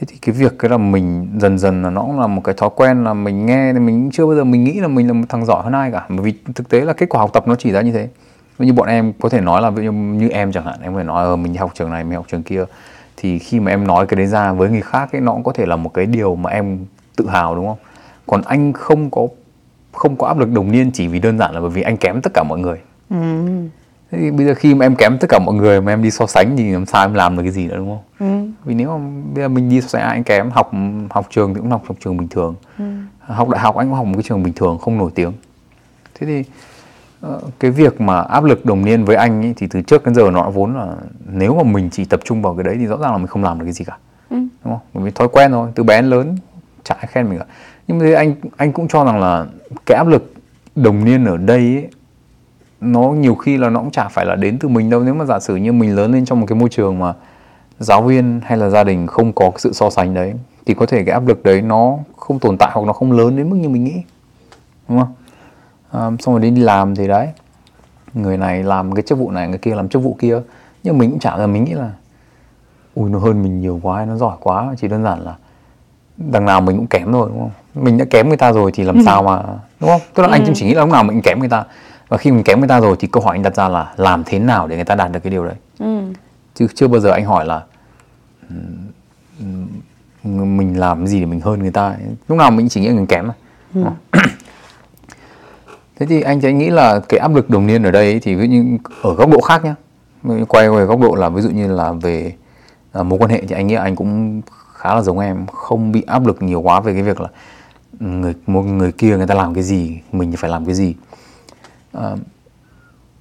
[0.00, 2.54] thế thì cái việc cái là mình dần dần là nó cũng là một cái
[2.58, 5.12] thói quen là mình nghe thì mình chưa bao giờ mình nghĩ là mình là
[5.12, 6.06] một thằng giỏi hơn ai cả.
[6.08, 8.08] Bởi vì thực tế là kết quả học tập nó chỉ ra như thế.
[8.58, 11.04] Như bọn em có thể nói là, ví dụ như em chẳng hạn, em phải
[11.04, 12.64] nói ờ mình học trường này, mình học trường kia.
[13.16, 15.52] Thì khi mà em nói cái đấy ra với người khác ấy, nó cũng có
[15.52, 16.78] thể là một cái điều mà em
[17.16, 17.78] tự hào, đúng không?
[18.26, 19.28] Còn anh không có
[19.92, 22.20] không có áp lực đồng niên chỉ vì đơn giản là bởi vì anh kém
[22.22, 22.78] tất cả mọi người.
[23.10, 23.16] Ừ.
[24.10, 26.10] Thế thì bây giờ khi mà em kém tất cả mọi người mà em đi
[26.10, 28.28] so sánh thì làm sao em làm được cái gì nữa đúng không?
[28.28, 28.50] Ừ.
[28.64, 30.72] Vì nếu mà bây giờ mình đi so sánh anh kém học
[31.10, 32.54] học trường thì cũng học học trường bình thường.
[32.78, 32.84] Ừ.
[33.20, 35.32] Học đại học anh cũng học một cái trường bình thường không nổi tiếng.
[36.14, 36.44] Thế thì
[37.26, 40.14] uh, cái việc mà áp lực đồng niên với anh ấy, thì từ trước đến
[40.14, 40.94] giờ nó vốn là
[41.26, 43.44] nếu mà mình chỉ tập trung vào cái đấy thì rõ ràng là mình không
[43.44, 43.98] làm được cái gì cả.
[44.30, 44.36] Ừ.
[44.36, 44.80] Đúng không?
[44.94, 46.36] Bởi vì thói quen rồi, từ bé đến lớn
[46.84, 47.44] chả ai khen mình cả.
[47.88, 49.46] Nhưng mà anh anh cũng cho rằng là
[49.86, 50.34] cái áp lực
[50.76, 51.88] đồng niên ở đây ấy,
[52.80, 55.02] nó nhiều khi là nó cũng chả phải là đến từ mình đâu.
[55.02, 57.12] Nếu mà giả sử như mình lớn lên trong một cái môi trường mà
[57.78, 60.34] giáo viên hay là gia đình không có cái sự so sánh đấy
[60.66, 63.36] thì có thể cái áp lực đấy nó không tồn tại hoặc nó không lớn
[63.36, 64.02] đến mức như mình nghĩ.
[64.88, 65.14] Đúng không?
[65.90, 67.28] À, xong rồi đi làm thì đấy
[68.14, 70.40] người này làm cái chức vụ này người kia làm chức vụ kia.
[70.82, 71.90] Nhưng mình cũng chả là mình nghĩ là
[72.94, 74.74] ui nó hơn mình nhiều quá nó giỏi quá.
[74.78, 75.34] Chỉ đơn giản là
[76.16, 77.84] đằng nào mình cũng kém rồi đúng không?
[77.84, 79.42] Mình đã kém người ta rồi thì làm sao mà
[79.80, 80.00] đúng không?
[80.14, 81.64] Tức là anh chỉ nghĩ là lúc nào mình cũng kém người ta
[82.10, 84.22] và khi mình kém người ta rồi thì câu hỏi anh đặt ra là làm
[84.26, 85.54] thế nào để người ta đạt được cái điều đấy?
[85.78, 86.00] Ừ.
[86.54, 87.62] chứ chưa bao giờ anh hỏi là
[89.38, 91.96] ừm, mình làm gì để mình hơn người ta?
[92.28, 93.34] Lúc nào mình chỉ nghĩ mình kém thôi
[95.96, 98.48] thế thì anh anh nghĩ là cái áp lực đồng niên ở đây thì ví
[98.48, 99.74] dụ như ở góc độ khác nhá.
[100.22, 102.32] Mình quay về góc độ là ví dụ như là về
[102.92, 104.42] à, mối quan hệ thì anh nghĩ anh cũng
[104.74, 107.28] khá là giống em không bị áp lực nhiều quá về cái việc là
[108.00, 110.94] người một người kia người ta làm cái gì mình phải làm cái gì
[111.92, 112.16] à,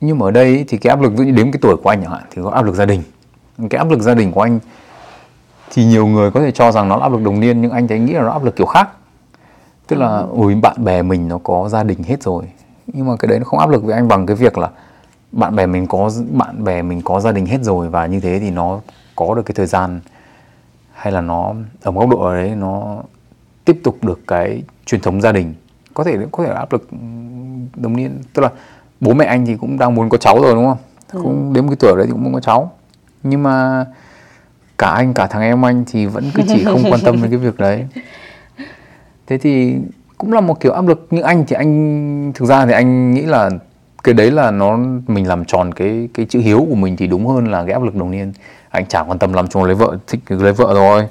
[0.01, 2.01] nhưng mà ở đây thì cái áp lực ví dụ đến cái tuổi của anh
[2.01, 3.03] chẳng hạn thì có áp lực gia đình.
[3.69, 4.60] Cái áp lực gia đình của anh
[5.69, 7.88] thì nhiều người có thể cho rằng nó là áp lực đồng niên nhưng anh
[7.88, 8.89] thấy nghĩ là nó áp lực kiểu khác.
[9.88, 12.43] Tức là ủi bạn bè mình nó có gia đình hết rồi.
[12.88, 14.69] Nhưng mà cái đấy nó không áp lực với anh bằng cái việc là
[15.32, 18.39] bạn bè mình có bạn bè mình có gia đình hết rồi và như thế
[18.39, 18.79] thì nó
[19.15, 19.99] có được cái thời gian
[20.93, 22.97] hay là nó ở một góc độ ở đấy nó
[23.65, 25.53] tiếp tục được cái truyền thống gia đình
[25.93, 28.21] có thể có thể là áp lực ừm, đồng niên.
[28.34, 28.49] Tức là
[28.99, 30.78] bố mẹ anh thì cũng đang muốn có cháu rồi đúng không?
[31.23, 32.71] Cũng đến một cái tuổi đấy thì cũng muốn có cháu.
[33.23, 33.86] Nhưng mà
[34.78, 37.39] cả anh cả thằng em anh thì vẫn cứ chỉ không quan tâm đến cái
[37.39, 37.88] việc đấy.
[39.28, 39.75] Thế thì
[40.17, 41.08] cũng là một kiểu áp lực.
[41.12, 43.49] Nhưng anh thì anh thực ra thì anh nghĩ là
[44.04, 47.28] cái đấy là nó mình làm tròn cái cái chữ hiếu của mình thì đúng
[47.28, 48.34] hơn là cái áp lực đồng niên.
[48.69, 51.08] Anh chẳng quan tâm lắm cho lấy vợ thích lấy vợ rồi.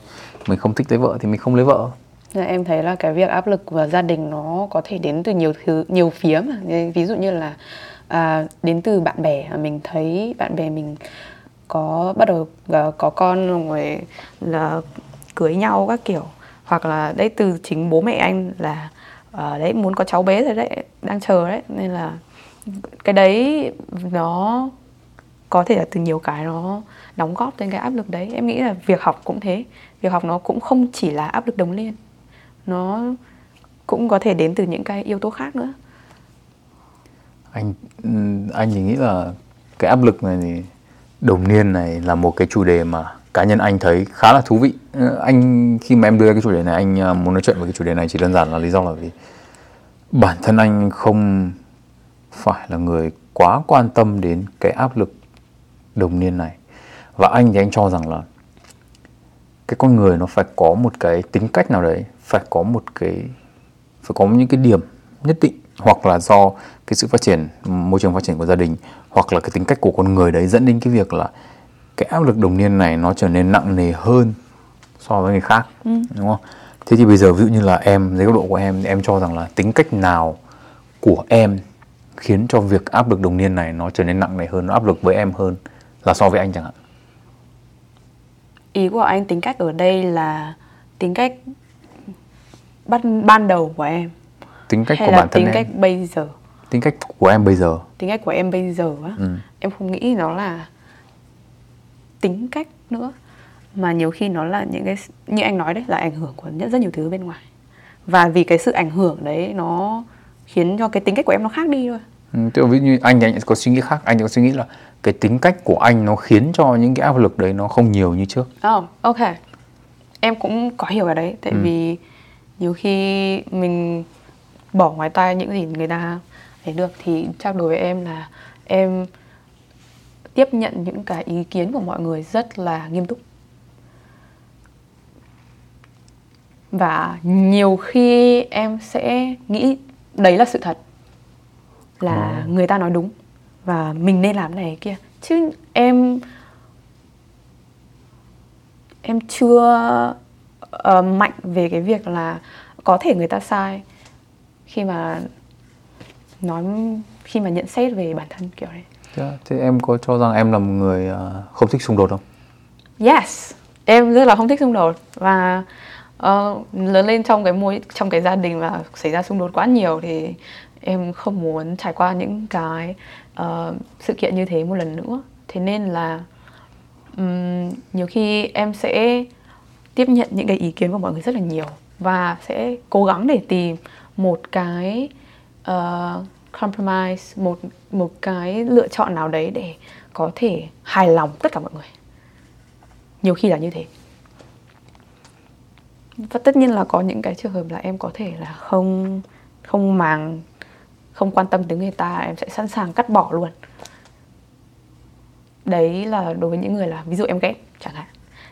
[0.49, 1.89] Mình không thích lấy vợ thì mình không lấy vợ
[2.35, 5.33] em thấy là cái việc áp lực và gia đình nó có thể đến từ
[5.33, 6.57] nhiều thứ nhiều phía mà.
[6.95, 7.55] Ví dụ như là
[8.09, 10.97] à, đến từ bạn bè à, mình thấy bạn bè mình
[11.69, 14.01] có bắt đầu à, có con rồi
[14.41, 14.81] là
[15.35, 16.25] cưới nhau các kiểu.
[16.65, 18.89] Hoặc là đấy từ chính bố mẹ anh là
[19.33, 21.63] à, đấy muốn có cháu bé rồi đấy đang chờ đấy.
[21.69, 22.13] Nên là
[23.05, 23.73] cái đấy
[24.13, 24.69] nó
[25.51, 26.83] có thể là từ nhiều cái nó
[27.17, 28.31] đóng góp đến cái áp lực đấy.
[28.35, 29.65] Em nghĩ là việc học cũng thế.
[30.01, 31.93] Việc học nó cũng không chỉ là áp lực đồng liên
[32.69, 33.03] nó
[33.87, 35.73] cũng có thể đến từ những cái yếu tố khác nữa.
[37.53, 37.75] Anh
[38.55, 39.33] anh thì nghĩ là
[39.79, 40.63] cái áp lực này thì
[41.21, 44.41] đồng niên này là một cái chủ đề mà cá nhân anh thấy khá là
[44.41, 44.75] thú vị.
[45.21, 47.57] Anh, khi mà em đưa ra cái chủ đề này, anh à, muốn nói chuyện
[47.57, 49.11] về cái chủ đề này chỉ đơn giản là lý do là vì
[50.13, 51.51] bản thân anh không
[52.33, 55.15] phải là người quá quan tâm đến cái áp lực
[55.95, 56.57] đồng niên này.
[57.17, 58.23] Và anh thì anh cho rằng là
[59.69, 62.83] cái con người nó phải có một cái tính cách nào đấy phải có một
[62.95, 63.15] cái
[64.03, 64.81] phải có những cái điểm
[65.23, 66.51] nhất định hoặc là do
[66.87, 68.77] cái sự phát triển môi trường phát triển của gia đình
[69.09, 71.31] hoặc là cái tính cách của con người đấy dẫn đến cái việc là
[71.97, 74.35] cái áp lực đồng niên này nó trở nên nặng nề hơn
[74.99, 76.41] so với người khác đúng không?
[76.87, 78.89] Thế thì bây giờ ví dụ như là em dưới góc độ của em thì
[78.89, 80.39] em cho rằng là tính cách nào
[81.01, 81.59] của em
[82.17, 84.75] khiến cho việc áp lực đồng niên này nó trở nên nặng nề hơn nó
[84.75, 85.57] áp lực với em hơn
[86.05, 86.75] là so với anh chẳng hạn?
[88.73, 90.55] Ý của anh tính cách ở đây là
[90.99, 91.35] tính cách
[92.89, 94.11] ban ban đầu của em?
[94.69, 95.55] Tính cách hay của là bản thân tính em?
[95.55, 96.29] cách bây giờ?
[96.71, 97.79] Tính cách của em bây giờ?
[97.99, 99.15] Tính cách của em bây giờ á?
[99.19, 99.29] Ừ.
[99.61, 100.67] em không nghĩ nó là
[102.21, 103.13] tính cách nữa
[103.75, 104.97] mà nhiều khi nó là những cái
[105.27, 107.41] như anh nói đấy là ảnh hưởng của rất rất nhiều thứ bên ngoài.
[108.07, 110.05] Và vì cái sự ảnh hưởng đấy nó
[110.47, 111.99] khiến cho cái tính cách của em nó khác đi thôi.
[112.33, 114.01] Ừ, tức ví dụ như anh thì anh có suy nghĩ khác.
[114.05, 114.67] Anh có suy nghĩ là
[115.03, 117.93] cái tính cách của anh nó khiến cho những cái áp lực đấy nó không
[117.93, 118.49] nhiều như trước.
[118.77, 119.17] Oh, ok.
[120.21, 121.97] Em cũng có hiểu cái đấy Tại vì
[122.59, 124.05] nhiều khi mình
[124.73, 126.21] bỏ ngoài tai những gì người ta
[126.65, 128.29] thấy được Thì chắc đối với em là
[128.65, 129.07] em
[130.35, 133.19] tiếp nhận những cái ý kiến của mọi người rất là nghiêm túc.
[136.73, 139.77] Và nhiều khi em sẽ nghĩ
[140.15, 140.79] đấy là sự thật
[142.01, 143.11] Là người ta nói đúng
[143.65, 144.97] Và mình nên làm này kia.
[145.21, 146.21] Chứ em
[149.03, 150.15] em chưa
[150.71, 152.39] ờ, mạnh về cái việc là
[152.85, 153.83] có thể người ta sai
[154.67, 155.21] khi mà
[156.41, 156.65] nói
[157.25, 158.83] khi mà nhận xét về bản thân kiểu đấy.
[159.15, 162.11] Thế, thế em có cho rằng em là một người ờ, không thích xung đột
[162.11, 162.21] không
[162.99, 163.53] Yes,
[163.85, 165.63] em rất là không thích xung đột và
[166.17, 169.51] ờ, lớn lên trong cái môi trong cái gia đình mà xảy ra xung đột
[169.55, 170.35] quá nhiều thì
[170.81, 172.95] em không muốn trải qua những cái
[173.35, 175.23] ờ, sự kiện như thế một lần nữa.
[175.49, 176.21] Thế nên là
[177.17, 179.25] ừm, nhiều khi em sẽ
[179.99, 181.65] tiếp nhận những cái ý kiến của mọi người rất là nhiều
[181.99, 183.77] và sẽ cố gắng để tìm
[184.17, 185.09] một cái
[185.71, 186.25] uh,
[186.61, 187.59] compromise một
[187.91, 189.75] một cái lựa chọn nào đấy để
[190.13, 191.85] có thể hài lòng tất cả mọi người.
[193.23, 193.85] Nhiều khi là như thế.
[196.17, 199.21] Và tất nhiên là có những cái trường hợp là em có thể là không
[199.63, 200.41] không màng
[201.13, 203.51] không quan tâm tới người ta em sẽ sẵn sàng cắt bỏ luôn.
[205.65, 208.07] Đấy là đối với những người là ví dụ em ghét chẳng hạn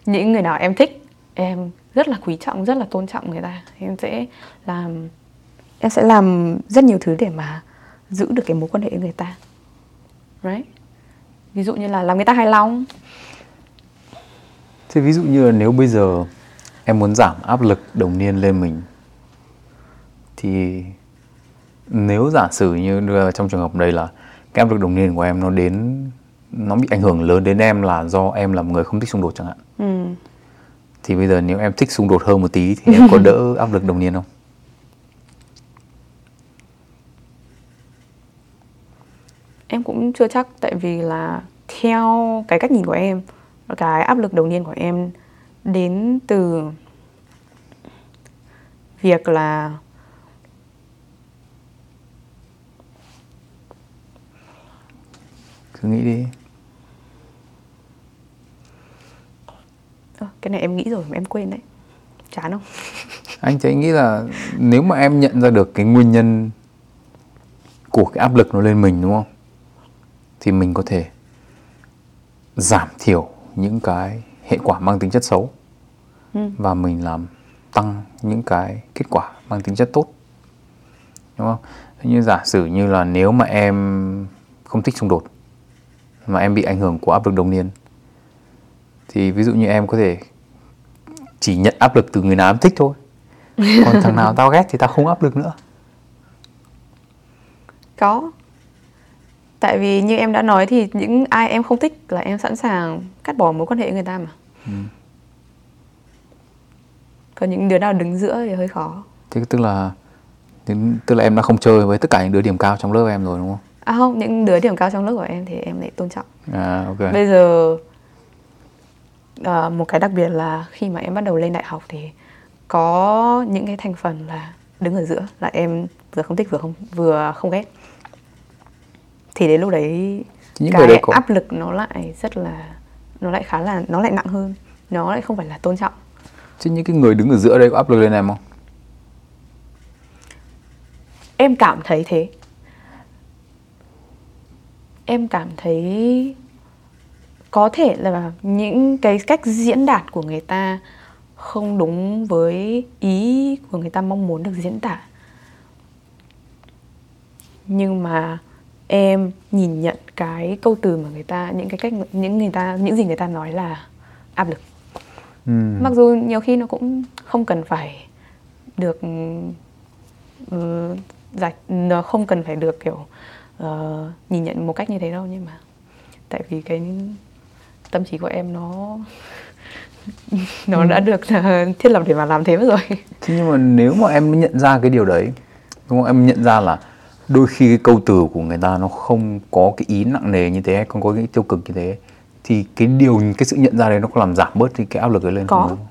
[0.07, 1.06] những người nào em thích
[1.37, 3.63] em rất là quý trọng rất là tôn trọng người ta.
[3.79, 4.27] Em sẽ
[4.67, 5.09] làm
[5.79, 7.63] em sẽ làm rất nhiều thứ để mà
[8.11, 9.37] giữ được cái mối quan hệ với người ta.
[10.43, 10.67] Right?
[11.55, 12.85] Ví dụ như là làm người ta hài lòng.
[14.89, 16.25] Thế ví dụ như là nếu bây giờ
[16.85, 18.83] em muốn giảm áp lực đồng niên lên mình
[20.37, 20.85] thì
[21.89, 23.01] nếu giả sử như
[23.35, 24.09] trong trường hợp đây là
[24.55, 26.05] cái áp lực đồng niên của em nó đến
[26.53, 29.09] nó bị ảnh hưởng lớn đến em là do em là một người không thích
[29.09, 29.57] xung đột chẳng hạn.
[29.79, 29.96] Ừ.
[31.07, 33.55] thì bây giờ nếu em thích xung đột hơn một tí thì em có đỡ
[33.59, 34.25] áp lực đồng niên không?
[39.69, 43.23] Em cũng chưa chắc tại vì là theo cái cách nhìn của em
[43.77, 45.11] cái áp lực đầu tiên của em
[45.65, 46.63] đến từ
[49.03, 49.79] việc là
[55.81, 56.27] cứ nghĩ đi
[60.19, 61.61] ờ, cái này em nghĩ rồi mà em quên đấy.
[62.31, 62.63] Chán không?
[63.41, 64.25] Anh thấy nghĩ là
[64.59, 66.51] nếu mà em nhận ra được cái nguyên nhân
[67.91, 69.33] của cái áp lực nó lên mình đúng không?
[70.41, 71.07] Thì mình có thể
[72.57, 75.51] giảm thiểu những cái hệ quả mang tính chất xấu.
[76.37, 76.51] Ừ.
[76.59, 77.27] và mình làm
[77.73, 80.07] tăng những cái kết quả mang tính chất tốt.
[81.39, 81.59] Đúng không?
[82.03, 84.27] Như giả sử như là nếu mà em
[84.65, 85.25] không thích xung đột
[86.27, 87.71] mà em bị ảnh hưởng của áp lực đồng niên
[89.17, 90.19] thì ví dụ như em có thể
[91.41, 92.95] chỉ nhận áp lực từ người nào em thích thôi.
[93.57, 95.53] Còn thằng nào tao ghét thì tao không áp lực nữa.
[97.99, 98.31] Có.
[99.61, 102.57] Tại vì như em đã nói thì những ai em không thích là em sẵn
[102.57, 104.31] sàng cắt bỏ mối quan hệ người ta mà.
[104.67, 104.73] Ừ.
[107.35, 109.05] còn những đứa nào đứng giữa thì hơi khó.
[109.31, 109.91] Thế tức là
[111.07, 113.07] tức là em đã không chơi với tất cả những đứa điểm cao trong lớp
[113.07, 113.59] em rồi đúng không?
[113.85, 116.27] À không những đứa điểm cao trong lớp của em thì em lại tôn trọng.
[116.53, 117.13] À ok.
[117.13, 117.77] Bây giờ
[119.41, 122.11] uh, một cái đặc biệt là khi mà em bắt đầu lên đại học thì
[122.69, 126.59] có những cái thành phần là đứng ở giữa là em vừa không thích vừa
[126.59, 127.73] không vừa không ghét.
[129.35, 130.25] Thì đến lúc đấy
[130.59, 132.75] những cái đấy áp lực nó lại rất là
[133.21, 134.55] nó lại khá là nó lại nặng hơn.
[134.91, 135.93] Nó lại không phải là tôn trọng.
[136.59, 138.39] Chứ những cái người đứng ở giữa đây có áp lực lên em không?
[141.37, 142.29] Em cảm thấy thế.
[145.05, 146.35] Em cảm thấy
[147.57, 150.79] có thể là những cái cách diễn đạt của người ta
[151.35, 155.03] không đúng với ý của người ta mong muốn được diễn tả
[157.67, 158.39] nhưng mà
[158.87, 162.77] em nhìn nhận cái câu từ mà người ta những cái cách những người ta
[162.77, 163.87] những gì người ta nói là
[164.35, 164.61] áp lực
[165.47, 165.53] ừ.
[165.81, 168.07] mặc dù nhiều khi nó cũng không cần phải
[168.77, 169.01] được
[170.55, 170.99] uh,
[171.35, 173.07] giải nó không cần phải được kiểu
[173.63, 175.59] uh, nhìn nhận một cách như thế đâu nhưng mà
[176.29, 176.83] tại vì cái
[177.97, 178.99] tâm trí của em nó
[180.67, 180.87] nó ừ.
[180.89, 182.99] đã được uh, thiết lập để mà làm thế mất rồi.
[183.21, 185.33] Thế nhưng mà nếu mà em nhận ra cái điều đấy
[185.91, 186.07] đúng không?
[186.07, 186.79] Em nhận ra là
[187.29, 190.51] đôi khi cái câu từ của người ta nó không có cái ý nặng nề
[190.51, 191.99] như thế không có cái tiêu cực như thế
[192.45, 195.01] thì cái điều cái sự nhận ra đấy nó có làm giảm bớt thì cái
[195.01, 195.67] áp lực ấy lên có.
[195.69, 195.87] Không?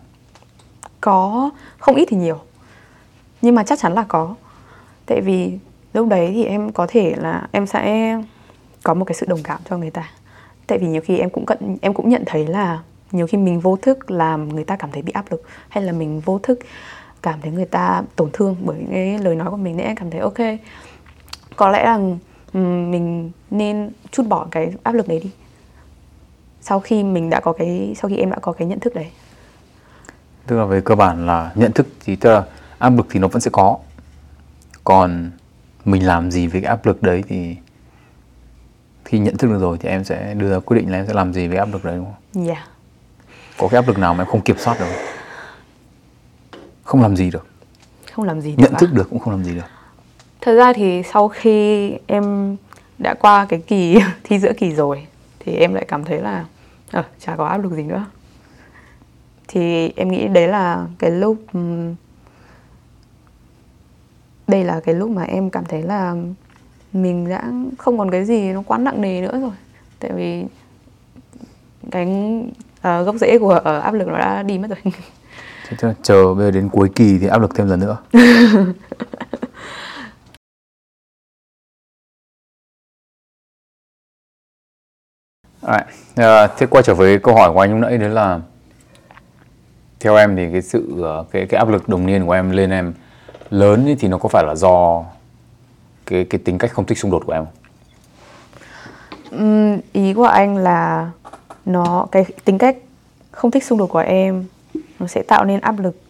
[1.01, 1.49] có.
[1.77, 2.37] Không ít thì nhiều.
[3.41, 4.35] Nhưng mà chắc chắn là có.
[5.05, 5.59] Tại vì
[5.93, 8.15] lúc đấy thì em có thể là em sẽ
[8.83, 10.09] có một cái sự đồng cảm cho người ta
[10.67, 12.79] tại vì nhiều khi em cũng cận, em cũng nhận thấy là
[13.11, 15.91] nhiều khi mình vô thức làm người ta cảm thấy bị áp lực, hay là
[15.91, 16.59] mình vô thức
[17.21, 20.09] cảm thấy người ta tổn thương bởi cái lời nói của mình, nên em cảm
[20.09, 20.37] thấy, ok,
[21.55, 21.95] có lẽ là
[22.53, 25.31] ừ, mình nên chút bỏ cái áp lực đấy đi.
[26.61, 29.07] Sau khi mình đã có cái, sau khi em đã có cái nhận thức đấy.
[30.47, 32.43] Tức là về cơ bản là nhận thức thì, tức là
[32.77, 33.77] áp lực thì nó vẫn sẽ có.
[34.83, 35.31] Còn
[35.85, 37.55] mình làm gì với cái áp lực đấy thì
[39.05, 41.13] khi nhận thức được rồi thì em sẽ đưa ra quyết định là em sẽ
[41.13, 42.45] làm gì với áp lực đấy đúng không?
[42.45, 42.53] Dạ.
[42.53, 42.67] Yeah.
[43.57, 44.85] Có cái áp lực nào mà em không kiểm soát được
[46.83, 47.01] không?
[47.01, 47.47] làm gì được.
[48.13, 49.65] Không làm gì được Nhận thức được cũng không làm gì được.
[50.41, 52.55] Thật ra thì sau khi em
[52.97, 55.07] đã qua cái kỳ thi giữa kỳ rồi
[55.39, 56.45] thì em lại cảm thấy là
[56.91, 58.05] à, chả có áp lực gì nữa.
[59.47, 61.37] Thì em nghĩ đấy là cái lúc
[64.47, 66.15] đây là cái lúc mà em cảm thấy là
[66.95, 69.51] mình đã không còn cái gì nó quá nặng nề nữa rồi
[69.99, 70.45] tại vì
[71.91, 72.07] cái
[72.77, 74.93] uh, gốc rễ của uh, áp lực nó đã đi mất rồi
[75.77, 77.97] thế chờ bây giờ đến cuối kỳ thì áp lực thêm lần nữa
[85.67, 85.85] Right.
[86.19, 88.39] Uh, thế quay trở với câu hỏi của anh lúc nãy đấy là
[89.99, 92.93] theo em thì cái sự cái cái áp lực đồng niên của em lên em
[93.49, 95.03] lớn thì nó có phải là do
[96.05, 97.45] cái cái tính cách không thích xung đột của em
[99.93, 101.11] ý của anh là
[101.65, 102.77] nó cái tính cách
[103.31, 104.45] không thích xung đột của em
[104.99, 106.01] nó sẽ tạo nên áp lực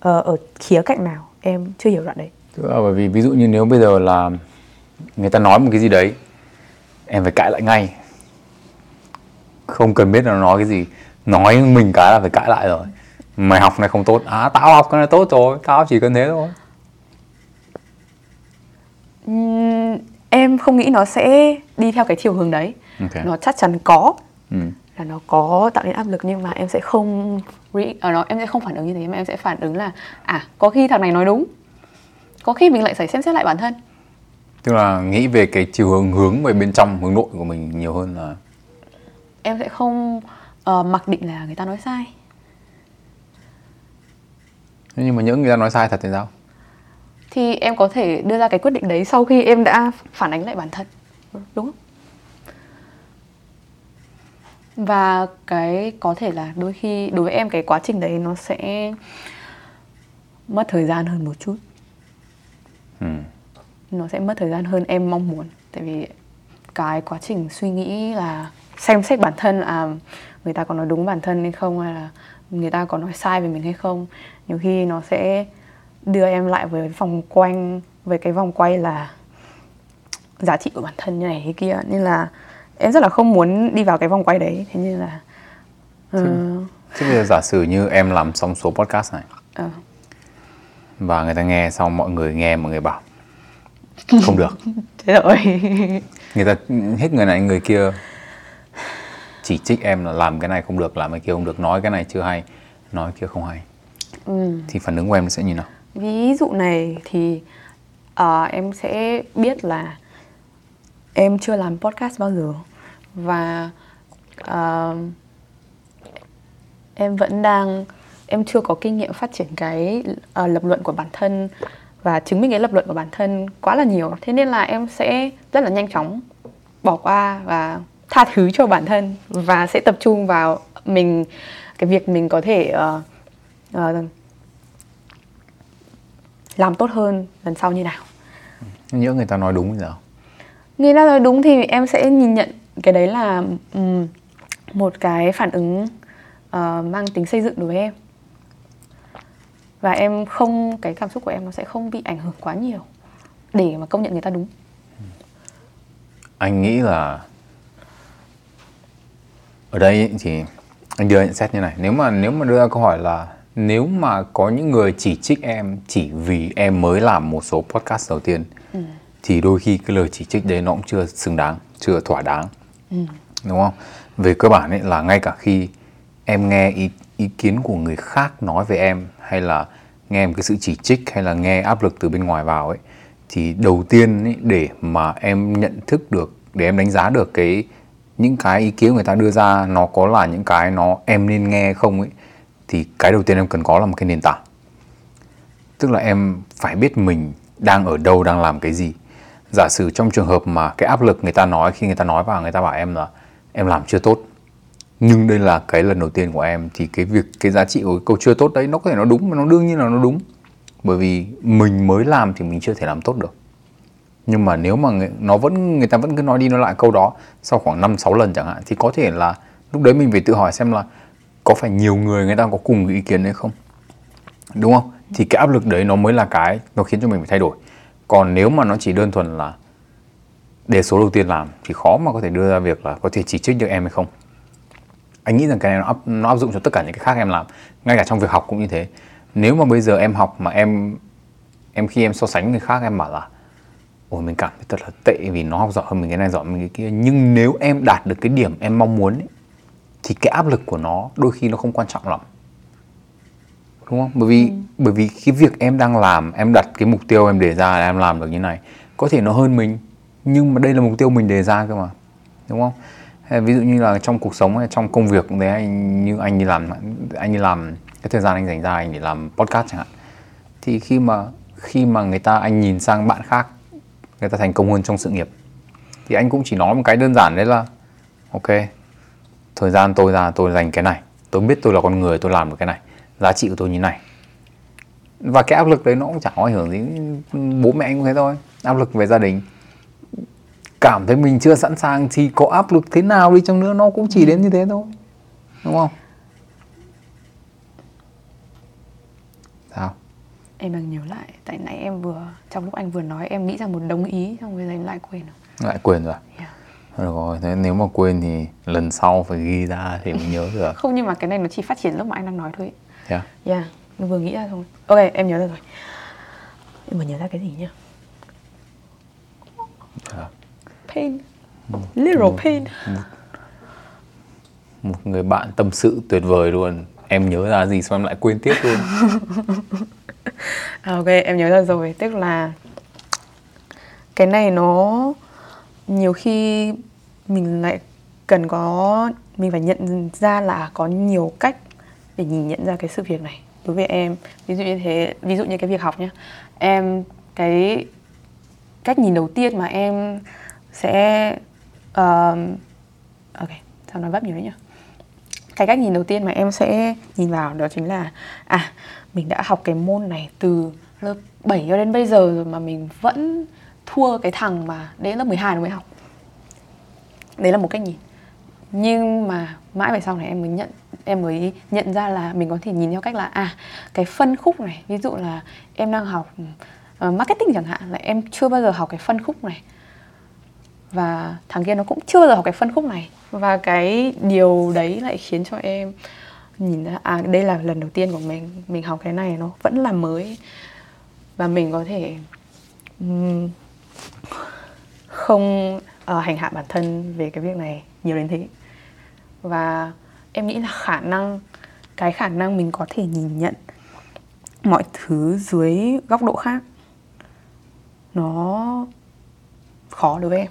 [0.00, 1.28] ờ, ở khía cạnh nào?
[1.40, 2.30] Em chưa hiểu đoạn đấy.
[2.56, 4.30] Tức là bởi vì ví dụ như nếu bây giờ là
[5.16, 6.14] người ta nói một cái gì đấy
[7.06, 7.94] em phải cãi lại ngay.
[9.66, 10.86] Không cần biết là nó nói cái gì.
[11.26, 12.86] Nói mình cái là phải cãi lại rồi.
[13.36, 14.22] Mày học này không tốt.
[14.26, 15.58] À tao học cái này tốt rồi.
[15.64, 16.48] Tao chỉ cần thế thôi
[20.30, 22.74] Em không nghĩ nó sẽ đi theo cái chiều hướng đấy.
[23.00, 23.24] Ok.
[23.24, 24.14] nó chắc chắn có.
[24.50, 24.56] Ừ.
[24.98, 27.40] là nó có tạo nên áp lực nhưng mà em sẽ không
[27.72, 29.76] re, à, nó em sẽ không phản ứng như thế mà em sẽ phản ứng
[29.76, 31.44] là à có khi thằng này nói đúng.
[32.42, 33.74] Có khi mình lại phải xem xét lại bản thân.
[34.62, 37.78] Tức là nghĩ về cái chiều hướng hướng về bên trong hướng nội của mình
[37.78, 38.36] nhiều hơn là
[39.42, 40.20] em sẽ không
[40.64, 42.04] ờ, mặc định là người ta nói sai.
[44.96, 46.28] Nhưng mà những người ta nói sai thật thì sao
[47.34, 50.30] thì em có thể đưa ra cái quyết định đấy sau khi em đã phản
[50.30, 50.86] ánh lại bản thân.
[51.32, 51.72] Đúng không?
[54.76, 58.34] Và cái có thể là đôi khi đối với em cái quá trình đấy nó
[58.34, 58.92] sẽ
[60.48, 61.56] mất thời gian hơn một chút.
[63.00, 63.06] Ừ.
[63.90, 65.46] nó sẽ mất thời gian hơn em mong muốn.
[65.72, 66.06] Tại vì
[66.74, 69.94] cái quá trình suy nghĩ là xem xét bản thân là
[70.44, 72.08] người ta có nói đúng bản thân hay không hay là
[72.50, 74.06] người ta có nói sai về mình hay không
[74.48, 75.46] nhiều khi nó sẽ
[76.06, 79.10] đưa em lại với vòng quanh với cái vòng quay là
[80.38, 81.78] giá trị của bản thân như này thế kia.
[81.88, 82.28] Nên là
[82.78, 84.66] em rất là không muốn đi vào cái vòng quay đấy.
[84.72, 85.20] Thế nên là
[86.10, 86.24] ờ,
[86.94, 89.22] thế bây giờ giả sử như em làm xong số podcast này
[89.54, 89.68] ờ,
[90.98, 93.00] và người ta nghe xong mọi người nghe mọi người bảo
[94.26, 94.58] không được.
[95.06, 95.36] Thế rồi.
[96.34, 96.54] Người ta
[96.98, 97.92] hết người này người kia
[99.42, 101.80] chỉ trích em là làm cái này không được làm cái kia không được nói
[101.82, 102.44] cái này chưa hay
[102.92, 103.60] nói kia không hay.
[104.24, 104.60] Ừ.
[104.68, 105.64] thì phản ứng của em sẽ như nào
[105.94, 107.42] Ví dụ này thì
[108.20, 109.96] uh, em sẽ biết là
[111.14, 112.54] em chưa làm podcast bao giờ
[113.14, 113.70] và
[114.50, 114.96] uh,
[116.94, 117.84] em vẫn đang
[118.26, 120.04] em chưa có kinh nghiệm phát triển cái
[120.42, 121.48] uh, lập luận của bản thân
[122.02, 124.14] và chứng minh cái lập luận của bản thân quá là nhiều.
[124.20, 126.20] Thế nên là em sẽ rất là nhanh chóng
[126.82, 127.80] bỏ qua và
[128.10, 131.24] tha thứ cho bản thân và sẽ tập trung vào mình
[131.78, 133.02] cái việc mình có thể uh,
[133.76, 134.04] uh,
[136.56, 138.02] làm tốt hơn lần sau như nào.
[138.92, 139.98] Nhỡ người ta nói đúng sao
[140.78, 142.50] người ta nói đúng thì em sẽ nhìn nhận
[142.82, 143.42] cái đấy là
[143.72, 144.08] ừm,
[144.72, 145.86] một cái phản ứng
[146.50, 147.92] ờ, mang tính xây dựng đối với em.
[149.80, 152.54] Và em không cái cảm xúc của em nó sẽ không bị ảnh hưởng quá
[152.54, 152.80] nhiều
[153.52, 154.46] để mà công nhận người ta đúng.
[156.38, 157.20] Anh nghĩ là
[159.70, 160.44] ở đây thì
[160.96, 161.74] anh đưa nhận xét như này.
[161.78, 165.16] Nếu mà nếu mà đưa ra câu hỏi là nếu mà có những người chỉ
[165.16, 168.44] trích em chỉ vì em mới làm một số podcast đầu tiên
[169.22, 172.22] thì đôi khi cái lời chỉ trích đấy nó cũng chưa xứng đáng chưa thỏa
[172.22, 172.48] đáng.
[173.44, 173.72] Đúng không?
[174.16, 175.68] Về cơ bản ấy là ngay cả khi
[176.24, 179.66] em nghe ý, ý kiến của người khác nói về em hay là
[180.10, 182.68] nghe một cái sự chỉ trích hay là nghe áp lực từ bên ngoài vào
[182.68, 182.78] ấy
[183.28, 187.34] thì đầu tiên ấy, để mà em nhận thức được để em đánh giá được
[187.34, 187.64] cái
[188.18, 191.28] những cái ý kiến người ta đưa ra nó có là những cái nó em
[191.28, 192.10] nên nghe không ấy
[192.68, 194.42] thì cái đầu tiên em cần có là một cái nền tảng.
[195.78, 198.92] Tức là em phải biết mình đang ở đâu đang làm cái gì.
[199.52, 202.04] Giả sử trong trường hợp mà cái áp lực người ta nói khi người ta
[202.04, 203.08] nói vào người ta bảo em là
[203.52, 204.18] em làm chưa tốt.
[205.00, 207.82] Nhưng đây là cái lần đầu tiên của em thì cái việc cái giá trị
[207.82, 209.78] của cái câu chưa tốt đấy nó có thể nó đúng mà nó đương nhiên
[209.78, 210.18] là nó đúng.
[210.84, 213.34] Bởi vì mình mới làm thì mình chưa thể làm tốt được.
[214.26, 216.74] Nhưng mà nếu mà người, nó vẫn người ta vẫn cứ nói đi nói lại
[216.78, 217.12] câu đó
[217.42, 219.34] sau khoảng 5 6 lần chẳng hạn thì có thể là
[219.72, 220.84] lúc đấy mình phải tự hỏi xem là
[221.44, 223.50] có phải nhiều người người ta có cùng ý kiến đấy không?
[224.54, 224.90] Đúng không?
[225.14, 227.38] Thì cái áp lực đấy nó mới là cái nó khiến cho mình phải thay
[227.38, 227.56] đổi.
[228.08, 229.54] Còn nếu mà nó chỉ đơn thuần là
[230.68, 233.08] đề số đầu tiên làm thì khó mà có thể đưa ra việc là có
[233.12, 234.06] thể chỉ trích được em hay không.
[235.24, 237.04] Anh nghĩ rằng cái này nó áp, nó áp dụng cho tất cả những cái
[237.04, 237.46] khác em làm
[237.84, 238.86] ngay cả trong việc học cũng như thế.
[239.34, 240.96] Nếu mà bây giờ em học mà em
[241.72, 243.28] em khi em so sánh người khác em bảo là
[244.08, 246.30] ôi mình cảm thấy thật là tệ vì nó học giỏi hơn mình cái này
[246.30, 246.90] giỏi hơn mình cái kia.
[246.90, 249.28] Nhưng nếu em đạt được cái điểm em mong muốn ấy,
[250.04, 252.20] thì cái áp lực của nó đôi khi nó không quan trọng lắm.
[253.90, 254.10] Đúng không?
[254.14, 257.40] Bởi vì bởi vì cái việc em đang làm em đặt cái mục tiêu em
[257.40, 258.60] đề ra là em làm được như này
[258.96, 259.78] có thể nó hơn mình
[260.24, 261.88] nhưng mà đây là mục tiêu mình đề ra cơ mà.
[262.48, 262.72] Đúng không?
[263.22, 266.04] Hay ví dụ như là trong cuộc sống hay trong công việc cũng thế anh
[266.04, 266.68] như anh đi làm
[267.14, 269.86] anh đi làm cái thời gian anh dành ra anh để làm podcast chẳng hạn.
[270.62, 271.24] Thì khi mà
[271.56, 273.46] khi mà người ta anh nhìn sang bạn khác
[274.20, 275.28] người ta thành công hơn trong sự nghiệp
[276.08, 277.66] thì anh cũng chỉ nói một cái đơn giản đấy là
[278.30, 278.48] ok
[279.56, 281.00] thời gian tôi ra tôi dành cái này.
[281.30, 282.78] Tôi biết tôi là con người tôi làm được cái này.
[283.20, 284.00] Giá trị của tôi như này.
[285.20, 286.80] Và cái áp lực đấy nó cũng chẳng có ảnh hưởng gì
[287.62, 288.36] bố mẹ anh cũng thế thôi.
[288.62, 289.42] Áp lực về gia đình.
[290.80, 293.72] Cảm thấy mình chưa sẵn sàng thì có áp lực thế nào đi chăng nữa
[293.72, 294.84] nó cũng chỉ đến như thế thôi.
[295.64, 295.88] Đúng không?
[300.64, 303.56] Em đang nhớ lại tại nãy em vừa trong lúc anh vừa nói em nghĩ
[303.56, 305.68] ra một đống ý xong rồi lại quên rồi.
[305.68, 306.14] lại quên rồi.
[306.38, 306.50] Yeah.
[306.98, 310.48] Được rồi, thế nếu mà quên thì lần sau phải ghi ra thì mình nhớ
[310.54, 310.72] được.
[310.76, 312.66] Không nhưng mà cái này nó chỉ phát triển lúc mà anh đang nói thôi.
[312.66, 312.72] ấy.
[313.08, 313.26] Yeah.
[313.44, 313.64] Yeah,
[313.98, 314.64] em vừa nghĩ ra thôi.
[314.86, 315.58] Ok, em nhớ ra rồi.
[316.90, 317.68] Em vừa nhớ ra cái gì nhá?
[320.12, 320.28] Dạ.
[320.94, 321.18] Pain.
[321.94, 322.64] Little pain.
[324.82, 326.84] Một người bạn tâm sự tuyệt vời luôn.
[327.08, 328.76] Em nhớ ra gì xong em lại quên tiếp luôn.
[330.80, 331.94] À, ok, em nhớ ra rồi.
[331.98, 332.52] Tức là
[334.16, 335.12] cái này nó
[335.86, 336.72] nhiều khi
[337.28, 337.80] mình lại
[338.26, 341.56] cần có mình phải nhận ra là có nhiều cách
[342.16, 343.40] để nhìn nhận ra cái sự việc này.
[343.64, 344.16] Đối với em
[344.46, 346.08] ví dụ như thế ví dụ như cái việc học nhé
[346.58, 347.04] em
[347.34, 347.86] cái
[348.84, 350.20] cách nhìn đầu tiên mà em
[350.72, 351.32] sẽ
[351.90, 352.38] uh,
[353.32, 353.50] ok
[353.92, 354.50] sao nói vấp nhiều đấy nhỉ?
[355.56, 358.12] Cái cách nhìn đầu tiên mà em sẽ nhìn vào đó chính là
[358.44, 358.72] à
[359.14, 360.70] mình đã học cái môn này từ
[361.00, 361.14] lớp
[361.44, 363.46] 7 cho đến bây giờ rồi mà mình vẫn
[363.86, 365.84] thua cái thằng mà đến lớp 12 nó mới học.
[367.36, 367.96] Đấy là một cách nhìn.
[368.72, 370.70] Nhưng mà mãi về sau này em mới nhận
[371.04, 373.54] em mới nhận ra là mình có thể nhìn theo cách là à
[373.94, 375.40] cái phân khúc này ví dụ là
[375.74, 376.34] em đang học
[377.08, 379.62] uh, marketing chẳng hạn là em chưa bao giờ học cái phân khúc này.
[380.92, 383.10] Và thằng kia nó cũng chưa bao giờ học cái phân khúc này.
[383.30, 385.92] Và cái điều đấy lại khiến cho em
[386.58, 389.50] nhìn ra à đây là lần đầu tiên của mình mình học cái này nó
[389.62, 390.38] vẫn là mới.
[391.36, 392.16] Và mình có thể
[393.00, 393.48] um,
[395.06, 398.48] không uh, hành hạ bản thân về cái việc này nhiều đến thế
[399.42, 399.92] và
[400.32, 401.40] em nghĩ là khả năng
[401.96, 403.54] cái khả năng mình có thể nhìn nhận
[404.62, 405.78] mọi thứ dưới
[406.08, 406.62] góc độ khác
[408.14, 408.86] nó
[409.90, 410.48] khó đối với em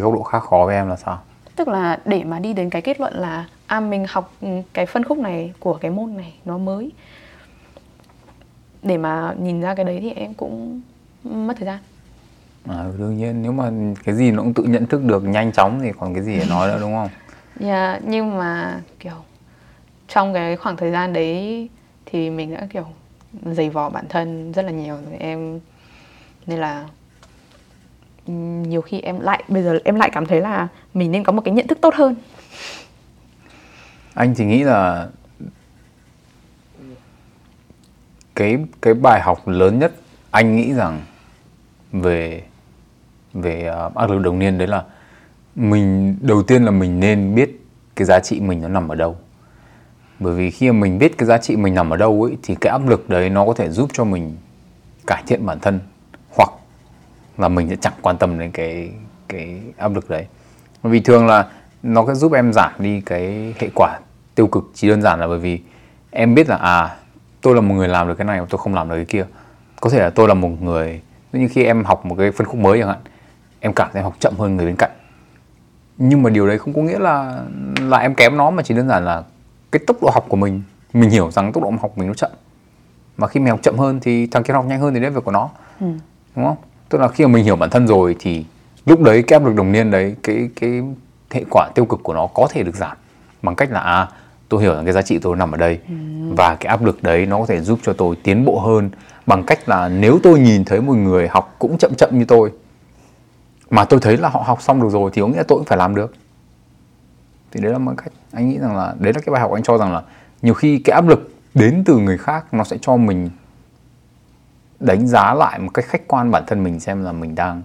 [0.00, 1.22] góc độ khác khó với em là sao?
[1.56, 4.32] tức là để mà đi đến cái kết luận là à mình học
[4.72, 6.92] cái phân khúc này của cái môn này nó mới
[8.82, 10.80] để mà nhìn ra cái đấy thì em cũng
[11.24, 11.78] mất thời gian.
[12.68, 13.70] À, đương nhiên nếu mà
[14.04, 16.44] cái gì nó cũng tự nhận thức được nhanh chóng thì còn cái gì để
[16.48, 17.08] nói nữa đúng không?
[17.68, 19.24] yeah, nhưng mà kiểu
[20.08, 21.68] trong cái khoảng thời gian đấy
[22.06, 22.86] thì mình đã kiểu
[23.44, 25.16] dày vò bản thân rất là nhiều rồi.
[25.18, 25.60] Em
[26.46, 26.88] nên là
[28.66, 31.42] nhiều khi em lại bây giờ em lại cảm thấy là mình nên có một
[31.44, 32.14] cái nhận thức tốt hơn.
[34.14, 35.08] Anh thì nghĩ là
[38.40, 39.92] cái cái bài học lớn nhất
[40.30, 41.00] anh nghĩ rằng
[41.92, 42.42] về
[43.34, 44.84] về ờ, uh, áp lực đồng niên đấy là
[45.54, 47.50] mình đầu tiên là mình nên biết
[47.96, 49.16] cái giá trị mình nó nằm ở đâu.
[50.18, 52.54] Bởi vì khi mà mình biết cái giá trị mình nằm ở đâu ấy thì
[52.60, 54.36] cái áp lực đấy nó có thể giúp cho mình
[55.06, 55.80] cải thiện bản thân
[56.36, 56.50] hoặc
[57.38, 58.90] là mình sẽ chẳng quan tâm đến cái
[59.28, 60.26] cái áp lực đấy.
[60.82, 61.48] Bởi vì thường là
[61.82, 63.98] nó sẽ giúp em giảm đi cái hệ quả
[64.34, 65.60] tiêu cực chỉ đơn giản là bởi vì
[66.10, 66.96] em biết là à
[67.40, 69.26] tôi là một người làm được cái này mà tôi không làm được cái kia.
[69.80, 71.00] Có thể là tôi là một người
[71.32, 72.98] như khi em học một cái phân khúc mới chẳng hạn
[73.60, 74.90] em cảm thấy em học chậm hơn người bên cạnh.
[75.98, 77.42] Nhưng mà điều đấy không có nghĩa là
[77.80, 79.22] là em kém nó mà chỉ đơn giản là
[79.72, 80.62] cái tốc độ học của mình
[80.92, 82.30] mình hiểu rằng tốc độ học mình nó chậm.
[83.16, 85.24] Mà khi mình học chậm hơn thì thằng kia học nhanh hơn thì đấy việc
[85.24, 85.50] của nó.
[85.80, 85.86] Ừ.
[86.36, 86.56] đúng không?
[86.88, 88.44] Tức là khi mà mình hiểu bản thân rồi thì
[88.86, 90.82] lúc đấy cái áp lực đồng niên đấy cái cái
[91.30, 92.96] hệ quả tiêu cực của nó có thể được giảm
[93.42, 94.08] bằng cách là à
[94.50, 95.78] tôi hiểu rằng cái giá trị tôi nằm ở đây.
[96.36, 98.90] Và cái áp lực đấy nó có thể giúp cho tôi tiến bộ hơn
[99.26, 102.52] bằng cách là nếu tôi nhìn thấy một người học cũng chậm chậm như tôi
[103.70, 105.66] mà tôi thấy là họ học xong được rồi thì có nghĩa là tôi cũng
[105.66, 106.14] phải làm được.
[107.52, 109.62] Thì đấy là một cách anh nghĩ rằng là đấy là cái bài học anh
[109.62, 110.02] cho rằng là
[110.42, 113.30] nhiều khi cái áp lực đến từ người khác nó sẽ cho mình
[114.80, 117.62] đánh giá lại một cách khách quan bản thân mình xem là mình đang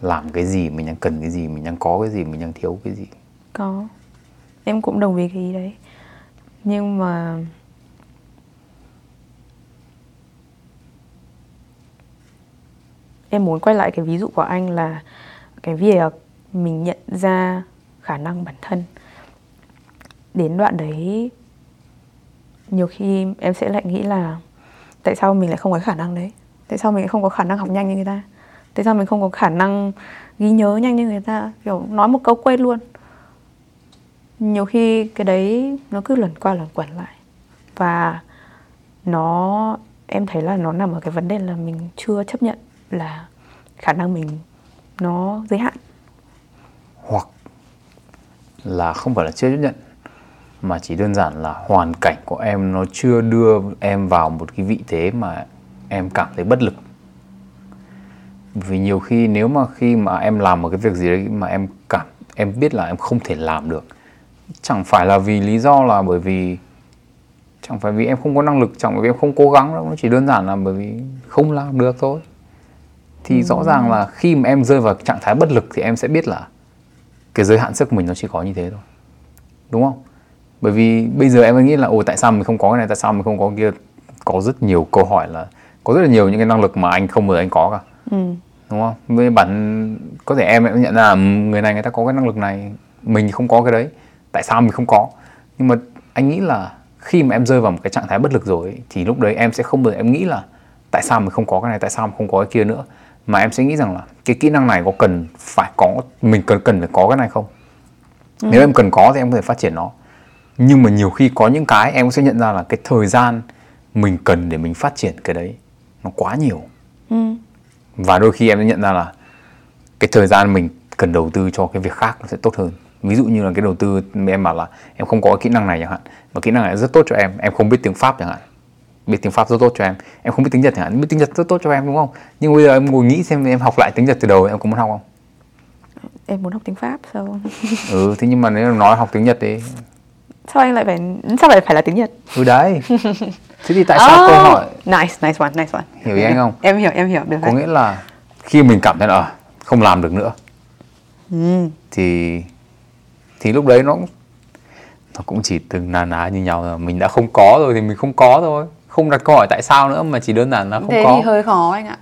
[0.00, 2.52] làm cái gì mình đang cần cái gì mình đang có cái gì mình đang
[2.52, 3.06] thiếu cái gì.
[3.52, 3.84] Có
[4.64, 5.72] em cũng đồng ý cái ý đấy.
[6.64, 7.38] Nhưng mà
[13.30, 15.02] em muốn quay lại cái ví dụ của anh là
[15.62, 16.12] cái việc
[16.52, 17.62] mình nhận ra
[18.00, 18.84] khả năng bản thân.
[20.34, 21.30] Đến đoạn đấy,
[22.70, 24.36] nhiều khi em sẽ lại nghĩ là
[25.02, 26.32] tại sao mình lại không có khả năng đấy?
[26.68, 28.22] Tại sao mình lại không có khả năng học nhanh như người ta?
[28.74, 29.92] Tại sao mình không có khả năng
[30.38, 31.52] ghi nhớ nhanh như người ta?
[31.64, 32.78] Kiểu nói một câu quên luôn
[34.42, 37.14] nhiều khi cái đấy nó cứ lần qua lần quẩn lại.
[37.76, 38.20] Và
[39.04, 39.76] nó,
[40.06, 42.58] em thấy là nó nằm ở cái vấn đề là mình chưa chấp nhận
[42.90, 43.26] là
[43.76, 44.28] khả năng mình
[45.00, 45.74] nó giới hạn.
[46.96, 47.26] Hoặc
[48.64, 49.74] là không phải là chưa chấp nhận,
[50.62, 54.56] mà chỉ đơn giản là hoàn cảnh của em nó chưa đưa em vào một
[54.56, 55.46] cái vị thế mà
[55.88, 56.74] em cảm thấy bất lực.
[58.54, 61.46] Vì nhiều khi nếu mà khi mà em làm một cái việc gì đấy mà
[61.46, 63.84] em cảm, em biết là em không thể làm được
[64.62, 66.56] chẳng phải là vì lý do là bởi vì
[67.68, 69.74] chẳng phải vì em không có năng lực chẳng phải vì em không cố gắng
[69.74, 70.92] đâu nó chỉ đơn giản là bởi vì
[71.28, 72.20] không làm được thôi.
[73.24, 73.42] Thì ừ.
[73.42, 76.08] rõ ràng là khi mà em rơi vào trạng thái bất lực thì em sẽ
[76.08, 76.46] biết là
[77.34, 78.80] cái giới hạn sức của mình nó chỉ có như thế thôi.
[79.70, 80.02] Đúng không?
[80.60, 82.78] Bởi vì bây giờ em mới nghĩ là ồ tại sao mình không có cái
[82.78, 83.70] này tại sao mình không có cái kia?
[84.24, 85.46] Có rất nhiều câu hỏi là
[85.84, 87.80] có rất là nhiều những cái năng lực mà anh không ngờ anh có cả.
[88.10, 88.34] Ừ.
[88.70, 88.94] đúng không?
[89.08, 92.12] Với bản có thể em cũng nhận ra là người này người ta có cái
[92.12, 92.72] năng lực này
[93.02, 93.88] mình không có cái đấy
[94.32, 95.08] tại sao mình không có?
[95.58, 95.74] Nhưng mà
[96.12, 98.78] anh nghĩ là khi mà em rơi vào một cái trạng thái bất lực rồi
[98.90, 100.44] thì lúc đấy em sẽ không bao giờ em nghĩ là
[100.90, 102.84] tại sao mình không có cái này tại sao mình không có cái kia nữa?
[103.26, 106.42] Mà em sẽ nghĩ rằng là cái kỹ năng này có cần phải có mình
[106.46, 107.44] cần cần phải có cái này không?
[108.42, 108.48] Ừ.
[108.52, 109.90] nếu em cần có thì em có thể phát triển nó.
[110.58, 113.42] Nhưng mà nhiều khi có những cái em sẽ nhận ra là cái thời gian
[113.94, 115.56] mình cần để mình phát triển cái đấy
[116.04, 116.62] nó quá nhiều.
[117.10, 117.34] Ừ.
[117.96, 119.12] và đôi khi em sẽ nhận ra là
[120.00, 122.70] cái thời gian mình cần đầu tư cho cái việc khác nó sẽ tốt hơn
[123.02, 125.50] ví dụ như là cái đầu tư em bảo là em không có cái kỹ
[125.50, 126.00] năng này chẳng hạn
[126.32, 128.38] và kỹ năng này rất tốt cho em em không biết tiếng pháp chẳng hạn.
[129.06, 131.06] Biết tiếng pháp rất tốt cho em em không biết tiếng nhật chẳng hạn biết
[131.08, 132.08] tiếng nhật rất tốt cho em đúng không?
[132.40, 134.58] Nhưng bây giờ em ngồi nghĩ xem em học lại tiếng nhật từ đầu em
[134.58, 135.00] có muốn học không?
[136.26, 137.40] Em muốn học tiếng pháp sao?
[137.90, 139.60] Ừ thế nhưng mà nếu nói học tiếng nhật thì
[140.54, 140.98] sao anh lại phải
[141.40, 142.10] sao lại phải là tiếng nhật?
[142.36, 142.80] Ừ đấy.
[143.66, 145.84] Thế thì tại sao oh, câu hỏi nice nice one nice one.
[146.04, 146.52] Hiểu ý anh không?
[146.60, 148.02] Em hiểu em hiểu được có nghĩa là
[148.42, 149.32] khi mình cảm thấy là à,
[149.64, 150.32] không làm được nữa
[151.30, 151.68] ừ.
[151.90, 152.42] thì
[153.42, 153.96] thì lúc đấy nó
[155.14, 157.80] nó cũng chỉ từng nà ná như nhau rồi mình đã không có rồi thì
[157.80, 158.66] mình không có thôi.
[158.88, 161.12] Không đặt câu hỏi tại sao nữa mà chỉ đơn giản là không Thế có.
[161.16, 161.98] thì hơi khó anh ạ.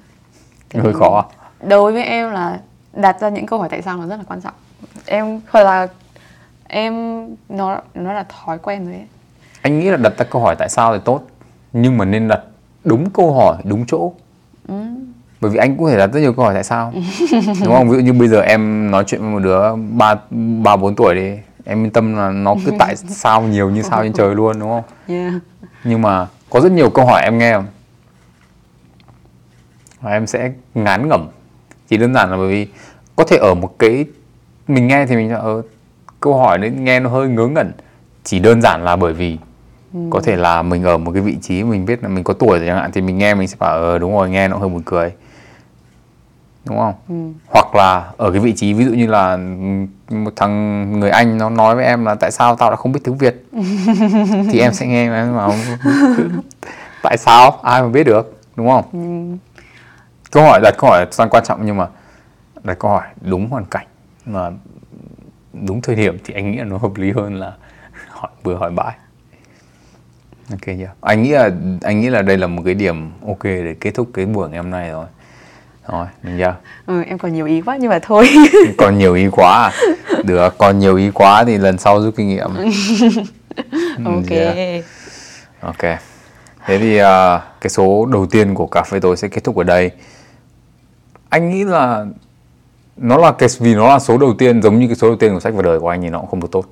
[0.70, 1.24] Thế hơi khó à?
[1.68, 2.59] đối với em là
[2.93, 4.55] đặt ra những câu hỏi tại sao nó rất là quan trọng.
[5.07, 5.86] Em hoặc là
[6.68, 9.07] em nó nó là thói quen rồi ấy.
[9.62, 11.20] anh nghĩ là đặt ra câu hỏi tại sao thì tốt.
[11.72, 12.41] Nhưng mà nên đặt
[12.84, 14.12] đúng câu hỏi đúng chỗ.
[14.68, 14.74] Ừ.
[15.41, 16.93] bởi vì anh cũng thể đặt rất nhiều câu hỏi tại sao.
[17.64, 17.88] Đúng không?
[17.88, 20.14] Ví dụ như bây giờ em nói chuyện với một đứa ba
[20.62, 24.03] ba bốn tuổi đi em yên tâm là nó cứ tại sao nhiều như sao
[24.03, 24.84] trên trời luôn đúng không?
[25.07, 25.32] Yeah.
[25.84, 27.59] nhưng mà có rất nhiều câu hỏi em nghe.
[30.01, 31.28] Và em sẽ ngán ngẩm.
[31.88, 32.66] Chỉ đơn giản là bởi vì
[33.16, 34.05] có thể ở một cái
[34.68, 35.62] mình nghe thì mình ở ờ,
[36.20, 37.72] câu hỏi đấy nghe nó hơi ngớ ngẩn.
[38.24, 39.38] Chỉ đơn giản là bởi vì
[39.95, 40.01] ừ.
[40.11, 42.59] có thể là mình ở một cái vị trí mình biết là mình có tuổi
[42.59, 44.68] rồi chẳng hạn thì mình nghe mình sẽ bảo ờ đúng rồi nghe nó hơi
[44.68, 45.12] buồn cười
[46.64, 46.94] đúng không?
[47.08, 47.14] Ừ.
[47.46, 49.36] hoặc là ở cái vị trí ví dụ như là
[50.11, 53.00] một thằng người anh nó nói với em là tại sao tao đã không biết
[53.04, 53.44] tiếng việt?
[54.50, 55.54] Thì em sẽ nghe em bảo
[57.02, 57.50] tại sao?
[57.62, 58.40] Ai mà biết được?
[58.56, 58.84] Đúng không?
[58.92, 59.36] Ừ.
[60.30, 61.86] câu hỏi đặt câu hỏi rất quan trọng nhưng mà
[62.64, 63.86] đặt câu hỏi đúng hoàn cảnh
[64.26, 64.50] mà
[65.52, 67.52] đúng thời điểm thì anh nghĩ là nó hợp lý hơn là
[68.11, 68.94] hỏi vừa hỏi bãi.
[70.50, 70.90] Ok chưa?
[71.00, 71.50] Anh nghĩ là
[71.82, 74.58] anh nghĩ là đây là một cái điểm ok để kết thúc cái buổi ngày
[74.58, 75.06] hôm nay rồi
[75.91, 76.55] rồi mình chưa
[76.86, 78.28] ừ, em còn nhiều ý quá nhưng mà thôi.
[78.78, 79.95] Còn nhiều ý quá à?
[80.24, 82.51] được còn nhiều ý quá thì lần sau rút kinh nghiệm.
[84.05, 84.30] Ok.
[84.30, 84.84] Yeah.
[85.61, 85.82] ok.
[86.66, 87.07] Thế thì uh,
[87.61, 89.91] cái số đầu tiên của cà phê tối sẽ kết thúc ở đây.
[91.28, 92.07] Anh nghĩ là
[92.97, 95.34] nó là cái vì nó là số đầu tiên giống như cái số đầu tiên
[95.34, 96.64] của sách vào đời của anh thì nó cũng không được tốt.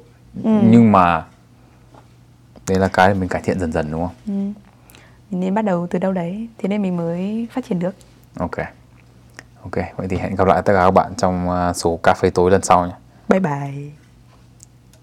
[0.45, 0.51] Ừ.
[0.71, 1.25] nhưng mà
[2.69, 4.15] đây là cái mình cải thiện dần dần đúng không?
[4.27, 4.61] Ừ.
[5.31, 7.95] mình nên bắt đầu từ đâu đấy thế nên mình mới phát triển được.
[8.39, 8.78] Ok
[9.63, 12.31] ok, vậy thì hẹn gặp lại tất cả các bạn trong à, số cà phê
[12.31, 12.95] tối lần sau nhé.
[13.29, 14.08] Bye bye.